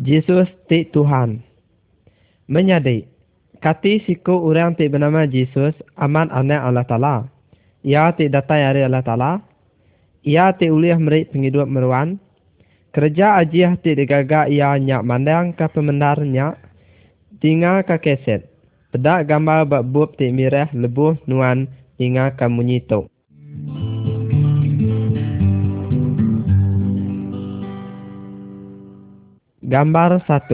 Yesus 0.00 0.48
ti 0.64 0.88
Tuhan. 0.88 1.44
Menyadi, 2.48 3.04
kati 3.60 4.00
siku 4.08 4.32
orang 4.48 4.72
ti 4.72 4.88
bernama 4.88 5.28
Yesus 5.28 5.76
aman 6.00 6.32
anak 6.32 6.60
Allah 6.64 6.86
Ta'ala. 6.88 7.16
Ia 7.84 8.08
ti 8.16 8.32
datai 8.32 8.64
dari 8.64 8.80
Allah 8.80 9.04
Ta'ala. 9.04 9.32
Ia 10.24 10.56
ti 10.56 10.72
uliah 10.72 10.96
merik 10.96 11.36
penghidup 11.36 11.68
meruan. 11.68 12.16
Kerja 12.96 13.44
ajiah 13.44 13.76
ti 13.76 13.92
digagak 13.92 14.48
ia 14.48 14.72
nyak 14.80 15.04
mandang 15.04 15.52
ke 15.52 15.68
pemendarnya. 15.68 16.56
Tinggal 17.44 17.84
ke 17.84 18.00
keset. 18.00 18.48
Pedak 18.96 19.28
gambar 19.28 19.68
bak 19.68 19.84
bub 19.92 20.16
ti 20.16 20.32
mirah 20.32 20.72
lebuh 20.72 21.20
nuan 21.28 21.68
tinggal 22.00 22.32
ke 22.40 22.48
munyitok. 22.48 23.09
Gambar 29.70 30.18
1. 30.26 30.50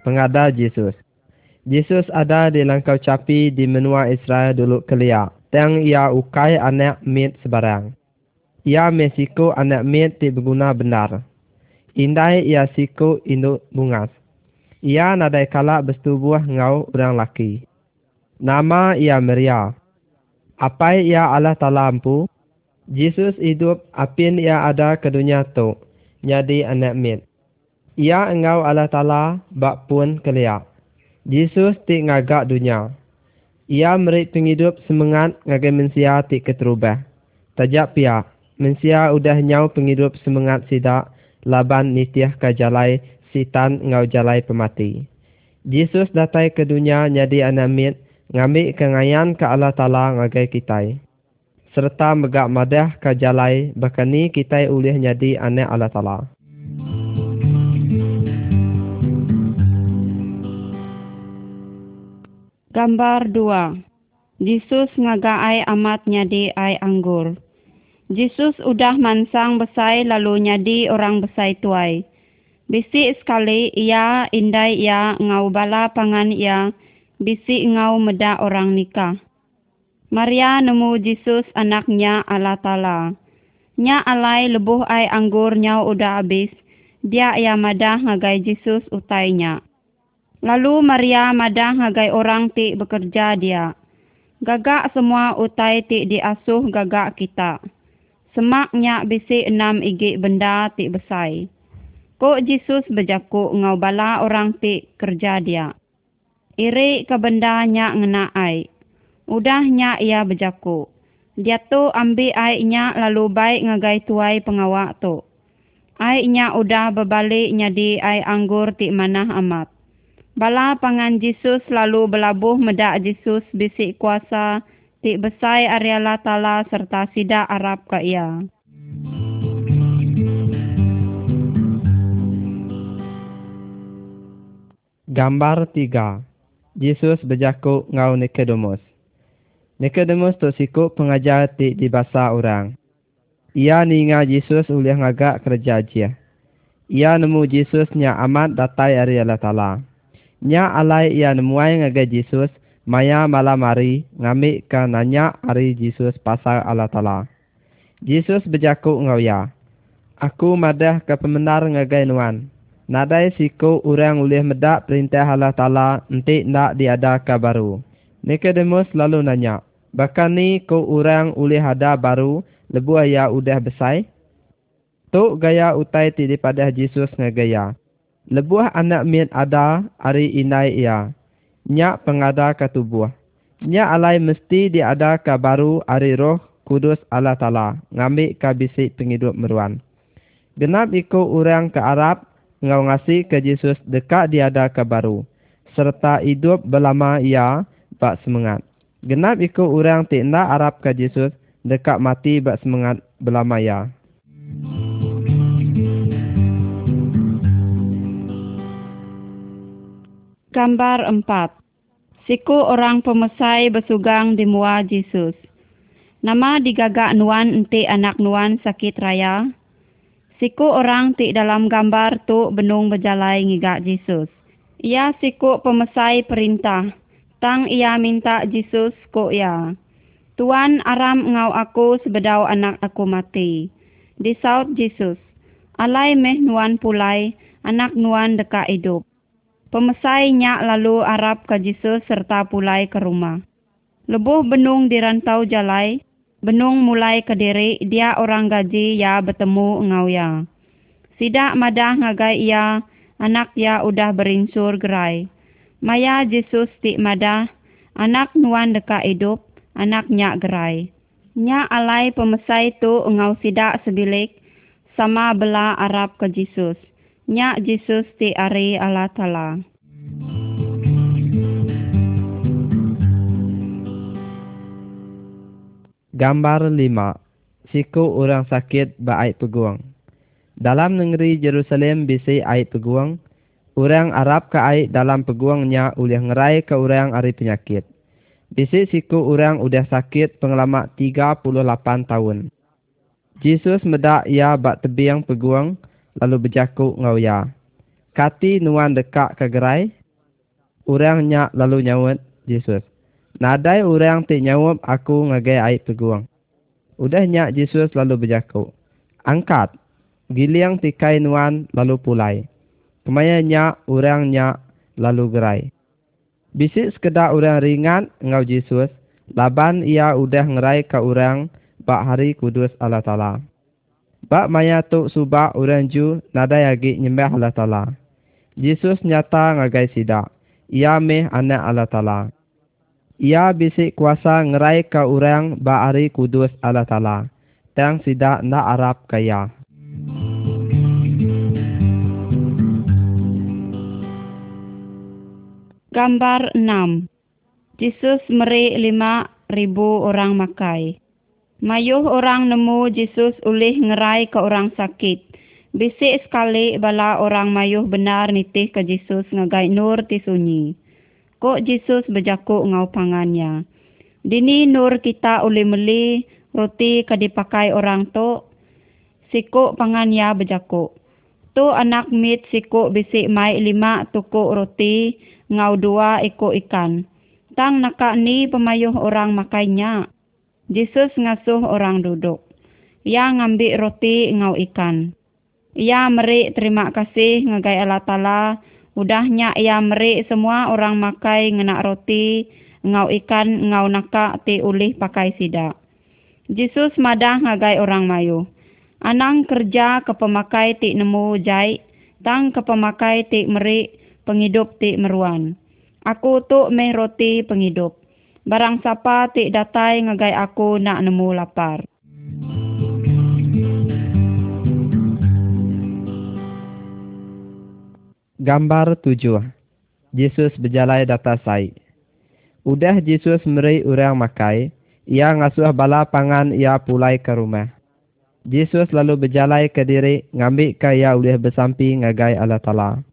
Pengada 0.00 0.48
Yesus. 0.48 0.96
Yesus 1.68 2.08
ada 2.08 2.48
di 2.48 2.64
langkau 2.64 2.96
capi 2.96 3.52
di 3.52 3.68
menua 3.68 4.08
Israel 4.08 4.56
dulu 4.56 4.80
kelia. 4.88 5.28
Teng 5.52 5.84
ia 5.84 6.08
ukai 6.08 6.56
anak 6.56 7.04
mit 7.04 7.36
sebarang. 7.44 7.92
Ia 8.64 8.88
mesiko 8.88 9.52
anak 9.52 9.84
mit 9.84 10.24
ti 10.24 10.32
berguna 10.32 10.72
benar. 10.72 11.20
Indai 11.92 12.40
ia 12.48 12.64
siku 12.72 13.20
induk 13.28 13.60
bungas. 13.76 14.08
Ia 14.80 15.20
nadai 15.20 15.44
kala 15.44 15.84
bersetubuh 15.84 16.40
ngau 16.40 16.88
orang 16.96 17.20
laki. 17.20 17.68
Nama 18.40 18.96
ia 18.96 19.20
Maria. 19.20 19.76
Apa 20.56 20.96
ia 20.96 21.28
Allah 21.28 21.52
Ta'ala 21.60 21.92
ampu? 21.92 22.24
Yesus 22.88 23.36
hidup 23.36 23.84
apin 23.92 24.40
ia 24.40 24.64
ada 24.64 24.96
ke 24.96 25.12
dunia 25.12 25.44
tu. 25.52 25.76
Jadi 26.24 26.64
anak 26.64 26.96
mit. 26.96 27.29
Ia 28.00 28.32
engau 28.32 28.64
Allah 28.64 28.88
Ta'ala 28.88 29.44
bak 29.52 29.84
pun 29.84 30.16
keliak. 30.24 30.64
Yesus 31.28 31.76
ti 31.84 32.00
ngagak 32.00 32.48
dunia. 32.48 32.88
Ia 33.68 33.92
merik 34.00 34.32
penghidup 34.32 34.80
semangat 34.88 35.36
ngagai 35.44 35.68
mensia 35.68 36.24
ti 36.24 36.40
keterubah. 36.40 37.04
Tajak 37.60 37.92
pia, 37.92 38.24
mensia 38.56 39.12
udah 39.12 39.36
nyau 39.44 39.68
penghidup 39.68 40.16
semangat 40.24 40.64
sidak 40.72 41.12
laban 41.44 41.92
nitiah 41.92 42.32
kajalai 42.40 43.04
sitan 43.36 43.84
ngau 43.84 44.08
jalai 44.08 44.40
pemati. 44.40 45.04
Yesus 45.68 46.08
datai 46.16 46.56
ke 46.56 46.64
dunia 46.64 47.04
nyadi 47.04 47.44
anamit 47.44 48.00
ngambil 48.32 48.72
kengayan 48.80 49.36
ke 49.36 49.44
Allah 49.44 49.76
Ta'ala 49.76 50.16
ngagai 50.16 50.48
kitai. 50.48 50.96
Serta 51.76 52.16
megak 52.16 52.48
madah 52.48 52.96
kajalai 52.96 53.76
bakani 53.76 54.32
kitai 54.32 54.72
ulih 54.72 54.96
nyadi 54.96 55.36
anak 55.36 55.68
Allah 55.68 55.92
Ta'ala. 55.92 56.39
Gambar 62.70 63.34
2. 63.34 63.82
Yesus 64.38 64.94
ngagai 64.94 65.66
amat 65.66 66.06
nyadi 66.06 66.54
ai 66.54 66.78
anggur. 66.78 67.34
Yesus 68.06 68.54
udah 68.62 68.94
mansang 68.94 69.58
besai 69.58 70.06
lalu 70.06 70.38
nyadi 70.46 70.86
orang 70.86 71.18
besai 71.18 71.58
tuai. 71.58 72.06
Bisi 72.70 73.10
sekali 73.18 73.74
ia 73.74 74.30
indai 74.30 74.78
ia 74.78 75.18
ngau 75.18 75.50
bala 75.50 75.90
pangan 75.90 76.30
ia 76.30 76.70
bisi 77.18 77.66
ngau 77.66 77.98
meda 77.98 78.38
orang 78.38 78.78
nikah. 78.78 79.18
Maria 80.14 80.62
nemu 80.62 80.94
Yesus 81.02 81.50
anaknya 81.58 82.22
Allah 82.22 82.54
Ta'ala. 82.54 83.18
Nya 83.82 83.98
alai 84.06 84.46
lebuh 84.46 84.86
ai 84.86 85.10
anggur 85.10 85.58
nyau 85.58 85.90
udah 85.90 86.22
habis. 86.22 86.54
Dia 87.02 87.34
ia 87.34 87.58
madah 87.58 87.98
ngagai 87.98 88.46
Yesus 88.46 88.86
utainya. 88.94 89.58
Lalu 90.40 90.80
Maria 90.80 91.36
madah 91.36 91.76
ngagai 91.76 92.16
orang 92.16 92.48
ti 92.48 92.72
bekerja 92.72 93.36
dia. 93.36 93.76
Gagak 94.40 94.96
semua 94.96 95.36
utai 95.36 95.84
ti 95.84 96.08
diasuh 96.08 96.64
gagak 96.72 97.20
kita. 97.20 97.60
Semaknya 98.32 99.04
bisi 99.04 99.44
enam 99.44 99.84
igi 99.84 100.16
benda 100.16 100.72
ti 100.72 100.88
besai. 100.88 101.44
Kok 102.16 102.40
Yesus 102.40 102.88
berjaku 102.88 103.52
ngau 103.52 103.76
bala 103.76 104.24
orang 104.24 104.56
ti 104.56 104.88
kerja 104.96 105.44
dia. 105.44 105.76
Iri 106.56 107.04
ke 107.04 107.16
bendanya 107.20 107.92
ngena 107.96 108.32
ai. 108.32 108.68
Udahnya 109.28 110.00
ia 110.00 110.24
berjaku. 110.24 110.88
Dia 111.40 111.56
tu 111.68 111.88
ambil 111.92 112.36
ainya 112.36 112.92
lalu 112.96 113.32
baik 113.32 113.60
ngagai 113.64 113.98
tuai 114.08 114.44
pengawak 114.44 114.96
tu. 115.00 115.24
Ainya 116.00 116.56
udah 116.56 116.92
berbalik 116.92 117.52
nyadi 117.52 118.00
ai 118.00 118.24
anggur 118.24 118.72
ti 118.76 118.88
manah 118.88 119.28
amat. 119.36 119.79
Bala 120.40 120.72
pangan 120.80 121.20
Yesus 121.20 121.60
lalu 121.68 122.08
belabuh 122.08 122.56
medak 122.56 123.04
Yesus 123.04 123.44
bisik 123.52 124.00
kuasa 124.00 124.64
ti 125.04 125.20
besai 125.20 125.68
Ariala 125.68 126.16
Tala 126.24 126.64
serta 126.72 127.12
sida 127.12 127.44
Arab 127.44 127.84
ke 127.84 128.00
ia. 128.00 128.40
Gambar 135.12 135.68
3. 135.76 136.24
Yesus 136.80 137.20
berjaku 137.20 137.84
ngau 137.92 138.16
Nikodemus. 138.16 138.80
Nikodemus 139.76 140.40
tu 140.40 140.48
siku 140.56 140.88
pengajar 140.88 141.52
ti 141.52 141.76
di 141.76 141.92
bahasa 141.92 142.32
orang. 142.32 142.80
Ia 143.52 143.84
ninga 143.84 144.24
Yesus 144.24 144.72
ulih 144.72 145.04
ngagak 145.04 145.44
kerja 145.44 145.84
dia. 145.84 146.16
Ia 146.88 147.20
nemu 147.20 147.44
Yesus 147.44 147.92
nya 147.92 148.16
amat 148.24 148.56
datai 148.56 148.96
Ariala 148.96 149.36
Tala. 149.36 149.89
Nya 150.40 150.72
alai 150.72 151.12
ia 151.12 151.36
nemuai 151.36 151.84
ngagai 151.84 152.08
Yesus, 152.08 152.48
maya 152.88 153.28
malam 153.28 153.60
hari 153.60 154.08
ngambil 154.16 154.64
ke 154.64 154.80
nanya 154.88 155.36
hari 155.44 155.76
Yesus 155.76 156.16
pasal 156.24 156.64
Allah 156.64 156.88
Ta'ala. 156.88 157.28
Yesus 158.00 158.40
berjaku 158.48 158.96
ngau 159.04 159.20
ya. 159.20 159.52
Aku 160.16 160.56
madah 160.56 161.04
ke 161.04 161.12
pemenar 161.20 161.64
ngagai 161.68 162.08
nuan. 162.08 162.48
Nadai 162.88 163.36
siku 163.36 163.84
orang 163.84 164.18
ulih 164.24 164.40
medak 164.42 164.88
perintah 164.88 165.28
Allah 165.28 165.52
Ta'ala 165.52 166.02
nanti 166.08 166.42
nak 166.42 166.80
diada 166.80 167.20
ke 167.20 167.36
baru. 167.36 167.78
Nicodemus 168.24 168.88
lalu 168.96 169.20
nanya, 169.20 169.60
Bahkan 169.90 170.30
ni 170.38 170.62
ku 170.62 170.78
orang 170.86 171.34
ulih 171.34 171.60
ada 171.60 171.98
baru 171.98 172.46
lebu 172.70 172.96
ayah 173.02 173.28
udah 173.28 173.58
besai? 173.58 174.06
Tuk 175.10 175.42
gaya 175.42 175.74
utai 175.74 176.14
ti 176.14 176.30
daripada 176.30 176.70
Yesus 176.70 177.10
ngagaya. 177.18 177.74
Lebuah 178.28 178.76
anak 178.76 179.08
min 179.08 179.26
ada 179.32 179.88
hari 179.96 180.28
inai 180.36 180.76
ia. 180.76 181.08
Nyak 181.64 182.04
pengada 182.04 182.52
ke 182.52 182.68
tubuh. 182.68 183.08
Nyak 183.64 183.88
alai 183.96 184.16
mesti 184.20 184.68
diada 184.68 185.16
ke 185.16 185.32
baru 185.40 185.80
hari 185.88 186.16
roh 186.16 186.36
kudus 186.68 187.00
Allah 187.08 187.36
Ta'ala. 187.36 187.80
Ngambil 187.94 188.36
ke 188.36 188.50
bisik 188.52 189.00
penghidup 189.00 189.32
meruan. 189.32 189.80
Genap 190.60 190.92
ikut 190.92 191.26
orang 191.32 191.72
ke 191.72 191.80
Arab. 191.80 192.28
Ngau 192.60 192.92
ngasih 192.92 193.24
ke 193.24 193.40
Yesus 193.40 193.80
dekat 193.88 194.36
diada 194.36 194.68
ke 194.68 194.84
baru. 194.84 195.24
Serta 195.72 196.20
hidup 196.20 196.60
belama 196.60 197.16
ia 197.16 197.64
bak 197.96 198.20
semangat. 198.20 198.60
Genap 199.00 199.40
ikut 199.40 199.64
orang 199.64 200.04
tidak 200.04 200.44
Arab 200.44 200.74
ke 200.84 200.92
Yesus 200.92 201.32
dekat 201.64 201.96
mati 201.96 202.36
bak 202.36 202.60
semangat 202.60 203.00
belama 203.16 203.56
ia. 203.56 203.88
Gambar 210.60 211.08
4. 211.08 212.28
Siku 212.28 212.52
orang 212.52 213.00
pemesai 213.00 213.72
bersugang 213.72 214.36
di 214.36 214.44
mua 214.44 214.84
Yesus. 214.84 215.32
Nama 216.20 216.60
digagak 216.60 217.16
Nuan 217.16 217.56
enti 217.56 217.88
anak 217.88 218.20
Nuan 218.20 218.60
sakit 218.60 218.92
raya. 219.00 219.48
Siku 220.36 220.68
orang 220.68 221.16
ti 221.16 221.32
dalam 221.32 221.72
gambar 221.72 222.28
tu 222.28 222.52
benung 222.52 222.92
berjalai 222.92 223.40
ngigak 223.40 223.88
Yesus. 223.88 224.28
Ia 224.84 225.16
siku 225.24 225.64
pemesai 225.64 226.28
perintah. 226.28 226.92
Tang 227.40 227.64
ia 227.64 227.96
minta 227.96 228.44
Yesus 228.44 228.92
ko 229.16 229.32
ia. 229.32 229.72
Tuan 230.36 230.84
aram 230.84 231.24
ngau 231.24 231.56
aku 231.56 232.04
sebedau 232.04 232.44
anak 232.44 232.76
aku 232.84 233.08
mati. 233.08 233.72
Di 234.20 234.36
saut 234.44 234.76
Yesus. 234.76 235.16
Alai 235.80 236.12
meh 236.20 236.36
Nuan 236.36 236.76
pulai, 236.76 237.32
anak 237.64 237.96
Nuan 237.96 238.36
dekat 238.36 238.68
hidup. 238.68 239.08
Pemesainya 239.70 240.66
lalu 240.66 241.06
Arab 241.06 241.46
ke 241.46 241.54
Yesus 241.54 242.02
serta 242.10 242.42
pulai 242.50 242.90
ke 242.90 242.98
rumah. 242.98 243.38
Lebuh 244.10 244.42
benung 244.42 244.90
di 244.90 244.98
rantau 244.98 245.46
jalai, 245.46 246.02
benung 246.42 246.82
mulai 246.82 247.22
ke 247.22 247.38
diri 247.38 247.78
dia 247.86 248.18
orang 248.18 248.50
gaji 248.50 248.98
ya 248.98 249.22
bertemu 249.22 249.86
ngau 249.86 250.10
ya. 250.10 250.42
Sidak 251.22 251.54
madah 251.54 252.02
ngagai 252.02 252.42
ia, 252.42 252.82
anak 253.22 253.54
ya 253.54 253.86
udah 253.86 254.10
berinsur 254.10 254.74
gerai. 254.74 255.30
Maya 255.78 256.26
Yesus 256.26 256.66
ti 256.82 256.98
madah, 256.98 257.46
anak 257.94 258.34
nuan 258.34 258.74
deka 258.74 259.06
hidup, 259.06 259.38
anak 259.78 260.10
nyak 260.10 260.42
gerai. 260.42 260.90
Nya 261.38 261.70
alai 261.70 262.10
pemesai 262.10 262.74
tu 262.82 263.06
ngau 263.06 263.38
sidak 263.38 263.86
sebilik, 263.86 264.34
sama 264.98 265.30
bela 265.30 265.78
Arab 265.78 266.18
ke 266.18 266.26
Yesus. 266.26 266.89
Nyak 267.30 267.62
Jesus 267.62 268.10
ti 268.18 268.34
ari 268.34 268.74
Allah 268.74 269.06
Ta'ala. 269.14 269.62
Gambar 276.10 276.74
5. 276.74 276.74
Siku 277.70 278.02
orang 278.18 278.50
sakit 278.50 278.98
ba'ait 278.98 279.38
peguang. 279.38 279.78
Dalam 280.58 280.98
negeri 280.98 281.38
Jerusalem 281.38 282.10
bisi 282.10 282.42
ait 282.42 282.66
peguang, 282.66 283.22
orang 283.78 284.10
Arab 284.10 284.50
ke 284.50 284.58
ait 284.58 284.90
dalam 284.90 285.22
peguangnya 285.22 285.94
oleh 286.02 286.18
ngerai 286.18 286.66
ke 286.66 286.74
orang 286.74 287.14
ari 287.14 287.30
penyakit. 287.30 287.86
Bisi 288.50 288.90
siku 288.90 289.22
orang 289.30 289.62
udah 289.62 289.86
sakit 289.86 290.42
pengalaman 290.42 290.90
38 290.98 291.46
tahun. 292.10 292.50
Jesus 293.38 293.86
medak 293.86 294.26
ia 294.26 294.58
bak 294.58 294.82
tebiang 294.82 295.22
peguang 295.22 295.78
lalu 296.18 296.48
berjaku 296.48 296.98
ngau 296.98 297.20
ya. 297.20 297.46
Kati 298.16 298.58
nuan 298.58 298.98
dekak 298.98 299.38
ke 299.38 299.46
gerai, 299.46 299.94
orang 300.90 301.30
nyak 301.30 301.54
lalu 301.54 301.86
nyawut 301.86 302.18
Jesus. 302.50 302.82
Nadai 303.38 303.86
orang 303.86 304.26
ti 304.26 304.42
nyawup 304.42 304.82
aku 304.82 305.30
ngagai 305.30 305.62
air 305.62 305.80
peguang. 305.86 306.26
Udah 306.98 307.22
nyak 307.24 307.54
Jesus 307.54 307.94
lalu 307.94 308.26
berjaku. 308.26 308.74
Angkat. 309.22 309.72
Giliang 310.30 310.78
tikai 310.78 311.22
nuan 311.22 311.70
lalu 311.74 311.98
pulai. 311.98 312.36
Kemaya 313.06 313.42
nyak 313.42 313.82
orang 313.86 314.30
nyak 314.30 314.58
lalu 314.98 315.24
gerai. 315.30 315.60
Bisik 316.50 316.90
sekedar 316.98 317.30
orang 317.30 317.62
ringan 317.62 318.02
ngau 318.18 318.42
Jesus. 318.42 318.90
Laban 319.30 319.86
ia 319.86 320.18
udah 320.18 320.42
ngerai 320.42 320.82
ke 320.82 320.98
orang 320.98 321.46
bak 321.86 322.02
hari 322.02 322.34
kudus 322.34 322.74
Allah 322.82 322.98
Ta'ala. 322.98 323.38
Bak 324.30 324.46
maya 324.46 324.78
tuk 324.86 325.10
subak 325.10 325.58
orang 325.58 325.90
ju 325.90 326.22
nadai 326.30 326.62
agi 326.70 326.94
nyembah 327.02 327.34
Allah 327.34 327.50
Ta'ala. 327.50 327.82
Jesus 328.54 329.02
nyata 329.02 329.58
ngagai 329.58 329.90
sidak. 329.90 330.30
Ia 330.70 331.02
meh 331.02 331.26
anak 331.34 331.60
Allah 331.66 331.88
Ta'ala 331.90 332.20
ia 333.20 333.52
bisik 333.52 334.00
kuasa 334.00 334.40
ngerai 334.40 334.88
ke 334.88 335.04
orang 335.04 335.60
ba'ari 335.60 336.08
kudus 336.08 336.48
Allah 336.64 336.88
Ta'ala. 336.88 337.28
Tang 337.76 338.00
sidak 338.00 338.40
nak 338.40 338.80
Arab 338.80 338.96
kaya. 339.04 339.52
Gambar 345.92 346.56
6 346.56 347.12
Jesus 347.76 348.24
meri 348.32 348.72
lima 348.80 349.28
ribu 349.52 350.00
orang 350.00 350.40
makai. 350.40 350.96
Mayuh 351.60 352.00
orang 352.08 352.48
nemu 352.48 352.88
Jesus 352.88 353.36
ulih 353.44 353.76
ngerai 353.76 354.32
ke 354.32 354.40
orang 354.40 354.72
sakit. 354.80 355.28
Bisik 355.76 356.24
sekali 356.24 356.80
bala 356.80 357.20
orang 357.20 357.52
mayuh 357.52 357.84
benar 357.84 358.32
nitih 358.32 358.72
ke 358.72 358.80
Jesus 358.80 359.28
ngagai 359.28 359.68
nur 359.68 360.00
ti 360.08 360.24
sunyi. 360.24 360.72
Kok 361.36 361.60
Jesus 361.60 362.08
berjakuk 362.08 362.64
ngau 362.64 362.88
pangannya. 362.88 363.68
Dini 364.24 364.64
nur 364.64 365.04
kita 365.04 365.44
oleh 365.44 365.68
meli 365.68 366.24
roti 366.56 367.04
ke 367.04 367.20
dipakai 367.20 367.76
orang 367.76 368.08
tu. 368.08 368.40
Sikuk 369.28 369.76
pangannya 369.76 370.32
berjakuk. 370.32 370.96
Tu 371.52 371.66
anak 371.68 372.08
mit 372.08 372.48
sikuk 372.48 372.96
bisik 372.96 373.28
mai 373.28 373.60
lima 373.60 374.08
tukuk 374.08 374.56
roti 374.56 375.12
ngau 375.52 375.76
dua 375.76 376.24
ikut 376.24 376.56
ikan. 376.64 377.04
Tang 377.52 377.84
nakak 377.84 378.16
ni 378.16 378.48
pemayuh 378.48 378.96
orang 378.96 379.36
makainya. 379.36 380.08
Jesus 380.70 381.10
ngasuh 381.18 381.66
orang 381.66 382.06
duduk. 382.06 382.40
Ia 383.02 383.34
ngambil 383.34 383.76
roti 383.82 384.30
ngau 384.30 384.54
ikan. 384.70 385.12
Ia 385.74 386.06
merik 386.10 386.54
terima 386.54 386.94
kasih 386.94 387.46
ngagai 387.46 387.82
Allah 387.82 388.02
Ta'ala 388.06 388.40
Udahnya 388.98 389.54
ia 389.54 389.78
merik 389.78 390.26
semua 390.26 390.68
orang 390.74 390.98
makai 390.98 391.54
ngenak 391.54 391.86
roti, 391.86 392.50
ngau 392.82 393.06
ikan, 393.08 393.70
ngau 393.70 393.86
nakak 393.86 394.42
ti 394.42 394.58
ulih 394.58 394.98
pakai 394.98 395.30
sidak. 395.38 395.78
Jesus 396.50 396.90
madah 396.98 397.38
ngagai 397.38 397.78
orang 397.78 398.10
mayu. 398.10 398.50
Anang 399.00 399.46
kerja 399.46 400.02
ke 400.02 400.12
pemakai 400.12 400.74
ti 400.82 400.92
nemu 400.98 401.38
jai, 401.40 401.78
tang 402.26 402.50
ke 402.50 402.60
pemakai 402.66 403.30
ti 403.30 403.46
merik, 403.46 403.96
penghidup 404.26 404.76
ti 404.82 404.98
meruan. 404.98 405.54
Aku 406.02 406.42
tu 406.50 406.68
meh 406.74 406.90
roti 406.90 407.46
penghidup. 407.46 407.99
Barang 408.40 408.80
siapa 408.80 409.28
ti 409.36 409.52
datai 409.52 410.00
ngagai 410.00 410.32
aku 410.32 410.80
nak 410.80 411.04
nemu 411.04 411.28
lapar. 411.36 411.84
Gambar 418.40 418.96
tujuh. 419.04 419.44
Yesus 420.16 420.56
berjalan 420.56 421.04
data 421.04 421.36
sai. 421.44 421.76
Udah 422.64 422.96
Yesus 423.04 423.44
meri 423.44 423.84
orang 423.84 424.16
makai, 424.16 424.72
ia 425.04 425.36
ngasuh 425.36 425.76
bala 425.76 426.08
pangan 426.08 426.56
ia 426.56 426.80
pulai 426.80 427.20
ke 427.20 427.36
rumah. 427.36 427.68
Yesus 428.48 428.88
lalu 428.96 429.28
berjalan 429.28 429.68
ke 429.68 429.84
diri, 429.84 430.24
ngambil 430.32 430.72
ke 430.80 430.96
ia 430.96 431.12
ulih 431.12 431.36
bersampi 431.36 431.92
ngagai 432.00 432.40
Allah 432.40 432.56
Ta'ala. 432.56 433.04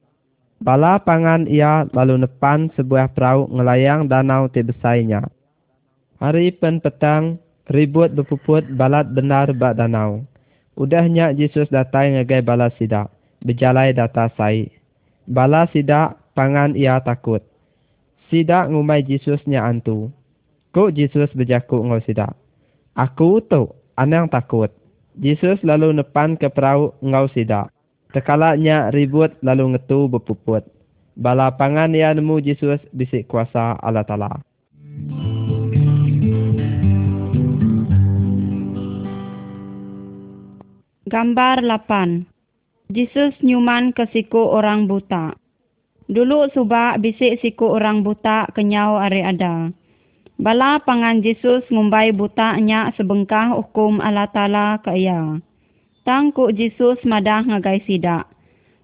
Bala 0.58 0.98
pangan 0.98 1.46
ia 1.46 1.86
lalu 1.94 2.26
nepan 2.26 2.74
sebuah 2.74 3.14
perahu 3.14 3.46
ngelayang 3.54 4.10
danau 4.10 4.50
ti 4.50 4.66
besainya. 4.66 5.22
Hari 6.18 6.50
pen 6.58 6.82
petang, 6.82 7.38
ribut 7.70 8.10
berpuput 8.18 8.66
balat 8.74 9.06
benar 9.14 9.54
bak 9.54 9.78
danau. 9.78 10.26
Udahnya 10.74 11.30
Yesus 11.30 11.70
datang 11.70 12.18
ngagai 12.18 12.42
bala 12.42 12.74
sidak, 12.74 13.14
berjalan 13.46 13.94
data 13.94 14.34
sai. 14.34 14.74
Bala 15.30 15.70
sidak 15.70 16.18
pangan 16.34 16.74
ia 16.74 16.98
takut. 17.06 17.46
Sidak 18.34 18.74
ngumai 18.74 19.06
Yesusnya 19.06 19.62
antu. 19.62 20.10
Kok 20.74 20.94
Yesus 20.94 21.30
berjakuk 21.38 21.86
ngau 21.86 22.02
sidak. 22.02 22.34
Aku 22.98 23.46
tu 23.46 23.78
anang 23.94 24.26
takut. 24.26 24.74
Yesus 25.18 25.62
lalu 25.62 25.94
nepan 25.94 26.34
ke 26.34 26.50
perahu 26.50 26.98
ngau 27.02 27.30
sidak. 27.30 27.74
Tekalaknya 28.16 28.94
ribut 28.96 29.36
lalu 29.44 29.76
ngetu 29.76 30.08
berpuput. 30.08 30.64
Bala 31.18 31.52
pangan 31.52 31.92
ia 31.98 32.14
nemu 32.14 32.40
Yesus 32.40 32.80
bisik 32.94 33.28
kuasa 33.28 33.76
Allah 33.82 34.06
Ta'ala. 34.06 34.32
Gambar 41.08 41.64
8 41.64 42.28
Jesus 42.92 43.36
nyuman 43.44 43.92
ke 43.92 44.08
siku 44.12 44.44
orang 44.56 44.88
buta. 44.88 45.36
Dulu 46.08 46.52
subak 46.56 47.04
bisik 47.04 47.44
siku 47.44 47.76
orang 47.76 48.04
buta 48.04 48.48
kenyau 48.56 48.96
are 48.96 49.24
ada. 49.24 49.72
Bala 50.40 50.80
pangan 50.84 51.20
Jesus 51.20 51.68
ngumbai 51.68 52.16
buta 52.16 52.56
nya 52.62 52.94
sebengkah 52.96 53.58
hukum 53.58 54.00
Allah 54.00 54.30
Ta'ala 54.32 54.80
ke 54.80 54.96
ia. 54.96 55.40
Tangku 56.08 56.56
Jesus 56.56 57.04
madah 57.04 57.44
ngagai 57.44 57.84
sidak. 57.84 58.32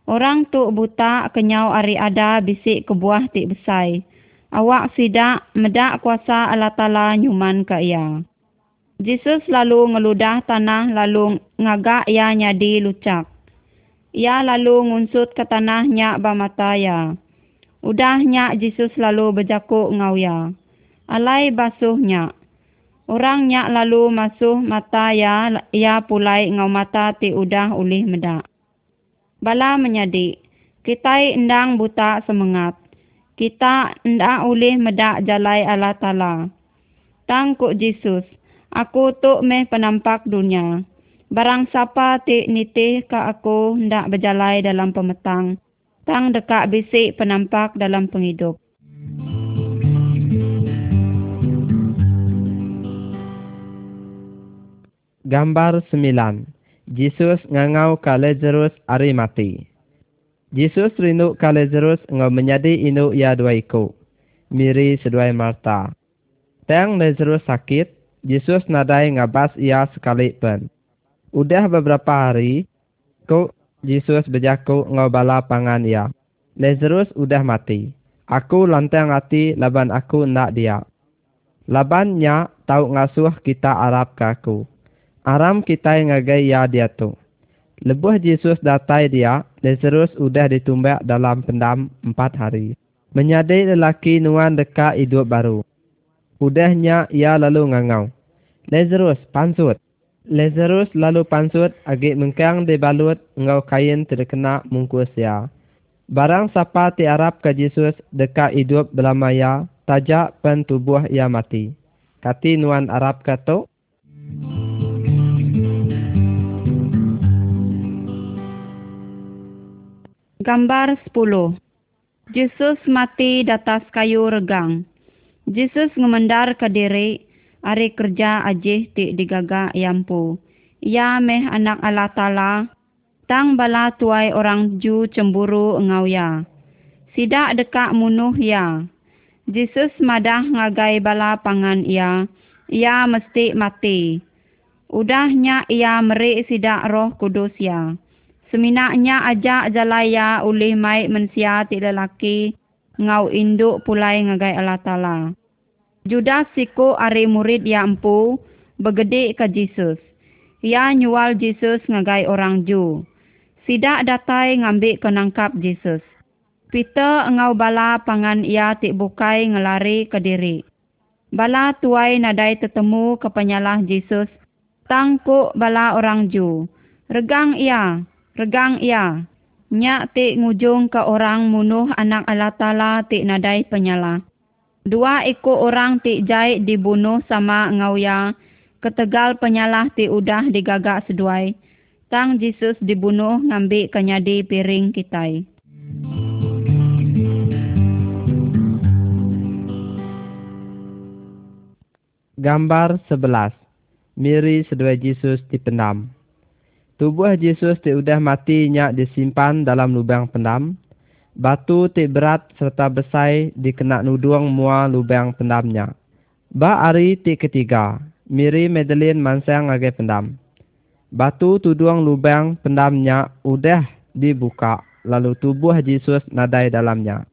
Orang 0.03 0.43
tu 0.51 0.67
buta 0.75 1.31
kenyau 1.31 1.71
are 1.71 1.95
ada 1.95 2.43
bisik 2.43 2.83
ke 2.83 2.91
buah 2.91 3.31
tik 3.31 3.55
besai. 3.55 4.03
Awak 4.51 4.91
sidak 4.99 5.47
medak 5.55 6.03
kuasa 6.03 6.51
Allah 6.51 6.75
Ta'ala 6.75 7.15
nyuman 7.15 7.63
ke 7.63 7.79
ia. 7.79 8.19
Jesus 8.99 9.39
lalu 9.47 9.95
ngeludah 9.95 10.43
tanah 10.43 10.91
lalu 10.91 11.39
ngagak 11.55 12.11
ia 12.11 12.27
nyadi 12.35 12.83
lucak. 12.83 13.23
Ia 14.11 14.43
lalu 14.43 14.91
ngunsut 14.91 15.31
ke 15.31 15.47
tanahnya 15.47 16.19
bamataya. 16.19 17.15
Udahnya 17.79 18.51
Jesus 18.59 18.91
lalu 18.99 19.31
berjakuk 19.31 19.95
ngauya. 19.95 20.51
Alai 21.07 21.55
basuhnya. 21.55 22.35
Orangnya 23.03 23.67
lalu 23.67 24.07
masuk 24.07 24.63
mata 24.63 25.11
ya, 25.11 25.51
ia 25.75 25.99
pulai 26.07 26.47
ngau 26.47 26.71
mata 26.71 27.11
ti 27.11 27.35
udah 27.35 27.75
ulih 27.75 28.07
medak. 28.07 28.47
Bala 29.43 29.75
menyadi, 29.75 30.39
kita 30.87 31.19
endang 31.19 31.75
buta 31.75 32.23
semangat. 32.23 32.79
Kita 33.35 33.91
ndak 34.07 34.47
ulih 34.47 34.79
medak 34.79 35.27
jalai 35.27 35.67
Allah 35.67 35.99
Ta'ala. 35.99 36.47
Tangkuk 37.27 37.75
Jesus, 37.75 38.23
aku 38.71 39.11
tu 39.19 39.43
meh 39.43 39.67
penampak 39.67 40.23
dunia. 40.23 40.87
Barang 41.27 41.67
siapa 41.75 42.23
ti 42.23 42.47
nitih 42.47 43.03
ka 43.09 43.35
aku 43.35 43.75
ndak 43.75 44.15
berjalai 44.15 44.63
dalam 44.63 44.95
pemetang. 44.95 45.59
Tang 46.07 46.31
dekat 46.31 46.71
bisik 46.71 47.19
penampak 47.19 47.75
dalam 47.75 48.07
penghidup. 48.07 48.62
Gambar 55.33 55.81
sembilan. 55.89 56.45
Jesus 56.93 57.41
ngangau 57.49 57.97
ka 57.97 58.21
Lazarus 58.21 58.69
ari 58.85 59.17
mati. 59.17 59.65
Jesus 60.53 60.93
rindu 61.01 61.33
ka 61.41 61.49
Lazarus 61.49 61.97
ngau 62.05 62.29
menjadi 62.29 62.69
inu 62.69 63.17
ia 63.17 63.33
dua 63.33 63.57
iku. 63.57 63.89
Miri 64.53 64.93
seduai 65.01 65.33
Marta. 65.33 65.89
Tang 66.69 67.01
Lazarus 67.01 67.41
sakit, 67.49 67.89
Jesus 68.21 68.61
nadai 68.69 69.09
ngabas 69.09 69.49
ia 69.57 69.89
sekali 69.97 70.37
pun. 70.37 70.69
Udah 71.33 71.65
beberapa 71.65 72.29
hari, 72.29 72.69
kau 73.25 73.49
Yesus 73.81 74.29
berjaku 74.29 74.85
ngau 74.85 75.09
bala 75.09 75.41
pangan 75.49 75.81
ia. 75.81 76.13
Lazarus 76.61 77.09
udah 77.17 77.41
mati. 77.41 77.89
Aku 78.29 78.69
lantang 78.69 79.09
hati 79.09 79.57
laban 79.57 79.89
aku 79.89 80.29
nak 80.29 80.53
dia. 80.53 80.85
Labannya 81.65 82.53
tahu 82.69 82.93
ngasuh 82.93 83.33
kita 83.41 83.73
Arab 83.73 84.13
ke 84.13 84.29
aku. 84.29 84.69
Aram 85.23 85.63
kita 85.63 85.95
ngagai 86.03 86.51
ya 86.51 86.67
dia 86.67 86.91
tu. 86.91 87.15
Lebuh 87.83 88.19
Yesus 88.19 88.59
datai 88.59 89.07
dia, 89.07 89.47
Lazarus 89.63 90.11
udah 90.19 90.51
ditumbak 90.51 91.03
dalam 91.03 91.43
pendam 91.43 91.87
empat 92.03 92.35
hari. 92.35 92.75
Menyadai 93.15 93.71
lelaki 93.71 94.19
nuan 94.19 94.59
dekat 94.59 94.99
hidup 94.99 95.31
baru. 95.31 95.63
Udahnya 96.43 97.07
ia 97.07 97.39
lalu 97.39 97.71
ngangau. 97.71 98.11
Lazarus, 98.67 99.19
pansut. 99.31 99.79
Lazarus 100.27 100.87
lalu 100.95 101.27
pansut 101.27 101.75
agak 101.83 102.15
mengkang 102.15 102.63
di 102.63 102.79
balut 102.79 103.19
ngau 103.35 103.63
kain 103.67 104.07
terkena 104.07 104.63
mungkus 104.71 105.11
ya. 105.15 105.51
Barang 106.11 106.51
siapa 106.51 106.91
ti 106.95 107.07
Arab 107.07 107.39
ke 107.39 107.55
Yesus 107.55 107.95
dekat 108.11 108.55
hidup 108.55 108.91
belamaya, 108.91 109.67
tajak 109.87 110.35
pen 110.43 110.67
tubuh 110.67 111.03
ia 111.07 111.31
mati. 111.31 111.71
Kati 112.23 112.55
nuan 112.55 112.87
Arab 112.87 113.23
kata, 113.23 113.67
Gambar 120.43 120.99
10 121.15 121.55
Yesus 122.35 122.75
mati 122.91 123.47
di 123.47 123.51
atas 123.55 123.79
kayu 123.95 124.27
regang. 124.27 124.83
Yesus 125.47 125.87
ngemendar 125.95 126.59
ke 126.59 126.67
diri, 126.67 127.23
Ari 127.63 127.95
kerja 127.95 128.43
ajih 128.43 128.91
ti 128.91 129.15
digaga 129.15 129.71
yampu. 129.71 130.35
Ia 130.83 131.23
meh 131.23 131.47
anak 131.47 131.79
Allah 131.79 132.11
Ta'ala. 132.11 132.51
Tang 133.23 133.55
bala 133.55 133.95
tuai 133.95 134.35
orang 134.35 134.83
ju 134.83 135.07
cemburu 135.07 135.79
engau 135.79 136.03
ya. 136.11 136.43
Sidak 137.15 137.55
dekak 137.63 137.95
munuh 137.95 138.35
ya. 138.35 138.83
Jesus 139.47 139.95
madah 140.03 140.43
ngagai 140.43 140.99
bala 140.99 141.39
pangan 141.39 141.87
ia. 141.87 142.27
Ia 142.67 143.07
mesti 143.07 143.55
mati. 143.55 144.19
Udahnya 144.91 145.63
ia 145.71 146.03
meri 146.03 146.43
sidak 146.51 146.91
roh 146.91 147.15
kudus 147.15 147.55
ya. 147.63 147.95
Seminaknya 148.53 149.25
ajak 149.33 149.73
jalaya 149.73 150.45
ulih 150.45 150.77
mai 150.77 151.09
mensia 151.09 151.65
ti 151.65 151.81
lelaki. 151.81 152.53
Ngau 153.01 153.33
induk 153.33 153.81
pulai 153.81 154.21
ngagai 154.21 154.53
Allah 154.53 154.77
Ta'ala. 154.77 155.17
Judas 156.05 156.45
siku 156.53 156.93
ari 156.93 157.25
murid 157.25 157.65
ya 157.65 157.81
empu 157.81 158.37
begede 158.77 159.33
ke 159.33 159.49
Jesus. 159.49 159.97
Ia 160.61 160.93
nyual 160.93 161.33
Jesus 161.41 161.81
ngagai 161.89 162.29
orang 162.29 162.61
Ju. 162.69 163.01
Sidak 163.65 164.05
datai 164.05 164.61
ngambil 164.61 165.01
kenangkap 165.01 165.49
Jesus. 165.57 166.05
Peter 166.69 167.25
engau 167.25 167.57
bala 167.57 168.05
pangan 168.05 168.45
ia 168.45 168.77
tik 168.77 168.93
bukai 168.93 169.49
ngelari 169.49 170.05
ke 170.05 170.21
diri. 170.21 170.61
Bala 171.33 171.73
tuai 171.81 172.21
nadai 172.21 172.61
tetemu 172.61 173.17
ke 173.17 173.33
penyalah 173.33 173.81
Jesus. 173.81 174.29
Tangkuk 174.85 175.57
bala 175.57 175.97
orang 175.97 176.29
Ju. 176.29 176.69
Regang 177.09 177.57
ia, 177.57 178.05
regang 178.37 178.77
ia. 178.81 179.25
Nyak 179.73 180.13
tik 180.13 180.37
ngujung 180.37 180.85
ke 180.93 181.01
orang 181.01 181.49
munuh 181.49 181.89
anak 181.97 182.29
Allah 182.29 182.53
Ta'ala 182.53 182.91
tik 183.09 183.25
nadai 183.25 183.65
penyalah. 183.65 184.21
Dua 184.85 185.25
ekor 185.25 185.65
orang 185.73 185.97
ti 185.97 186.21
jai 186.21 186.61
dibunuh 186.61 187.25
sama 187.25 187.73
ngauya. 187.73 188.37
Ketegal 188.83 189.41
penyalah 189.41 189.89
ti 189.97 190.05
udah 190.11 190.51
digagak 190.53 191.09
seduai. 191.09 191.57
Tang 192.13 192.37
Jesus 192.37 192.77
dibunuh 192.77 193.41
ngambil 193.41 193.89
kenyadi 193.89 194.45
piring 194.45 194.93
kitai. 194.93 195.49
Gambar 202.37 203.01
11. 203.09 203.57
Miri 204.13 204.61
sedua 204.69 204.93
Jesus 204.93 205.41
dipendam. 205.49 206.12
Tubuh 207.01 207.33
Jesus 207.33 207.81
ti 207.81 207.89
udah 207.89 208.21
mati 208.21 208.69
nyak 208.69 208.93
disimpan 208.93 209.65
dalam 209.65 209.97
lubang 209.97 210.29
pendam. 210.29 210.77
Batu 211.33 211.89
tik 211.89 212.13
berat 212.13 212.45
serta 212.61 212.93
besai 212.93 213.49
dikena 213.57 214.05
nuduang 214.05 214.45
mua 214.53 214.85
lubang 214.85 215.33
pendamnya. 215.33 215.97
Ba 216.53 216.85
hari 216.85 217.17
tik 217.17 217.41
ketiga, 217.41 217.97
Miri 218.29 218.69
Madeline 218.69 219.17
mansang 219.17 219.73
agai 219.73 219.89
pendam. 219.89 220.37
Batu 221.09 221.57
tuduang 221.57 222.05
lubang 222.05 222.61
pendamnya 222.61 223.33
udah 223.41 223.81
dibuka, 224.13 224.85
lalu 225.01 225.33
tubuh 225.41 225.73
Yesus 225.81 226.21
nadai 226.29 226.69
dalamnya. 226.69 227.25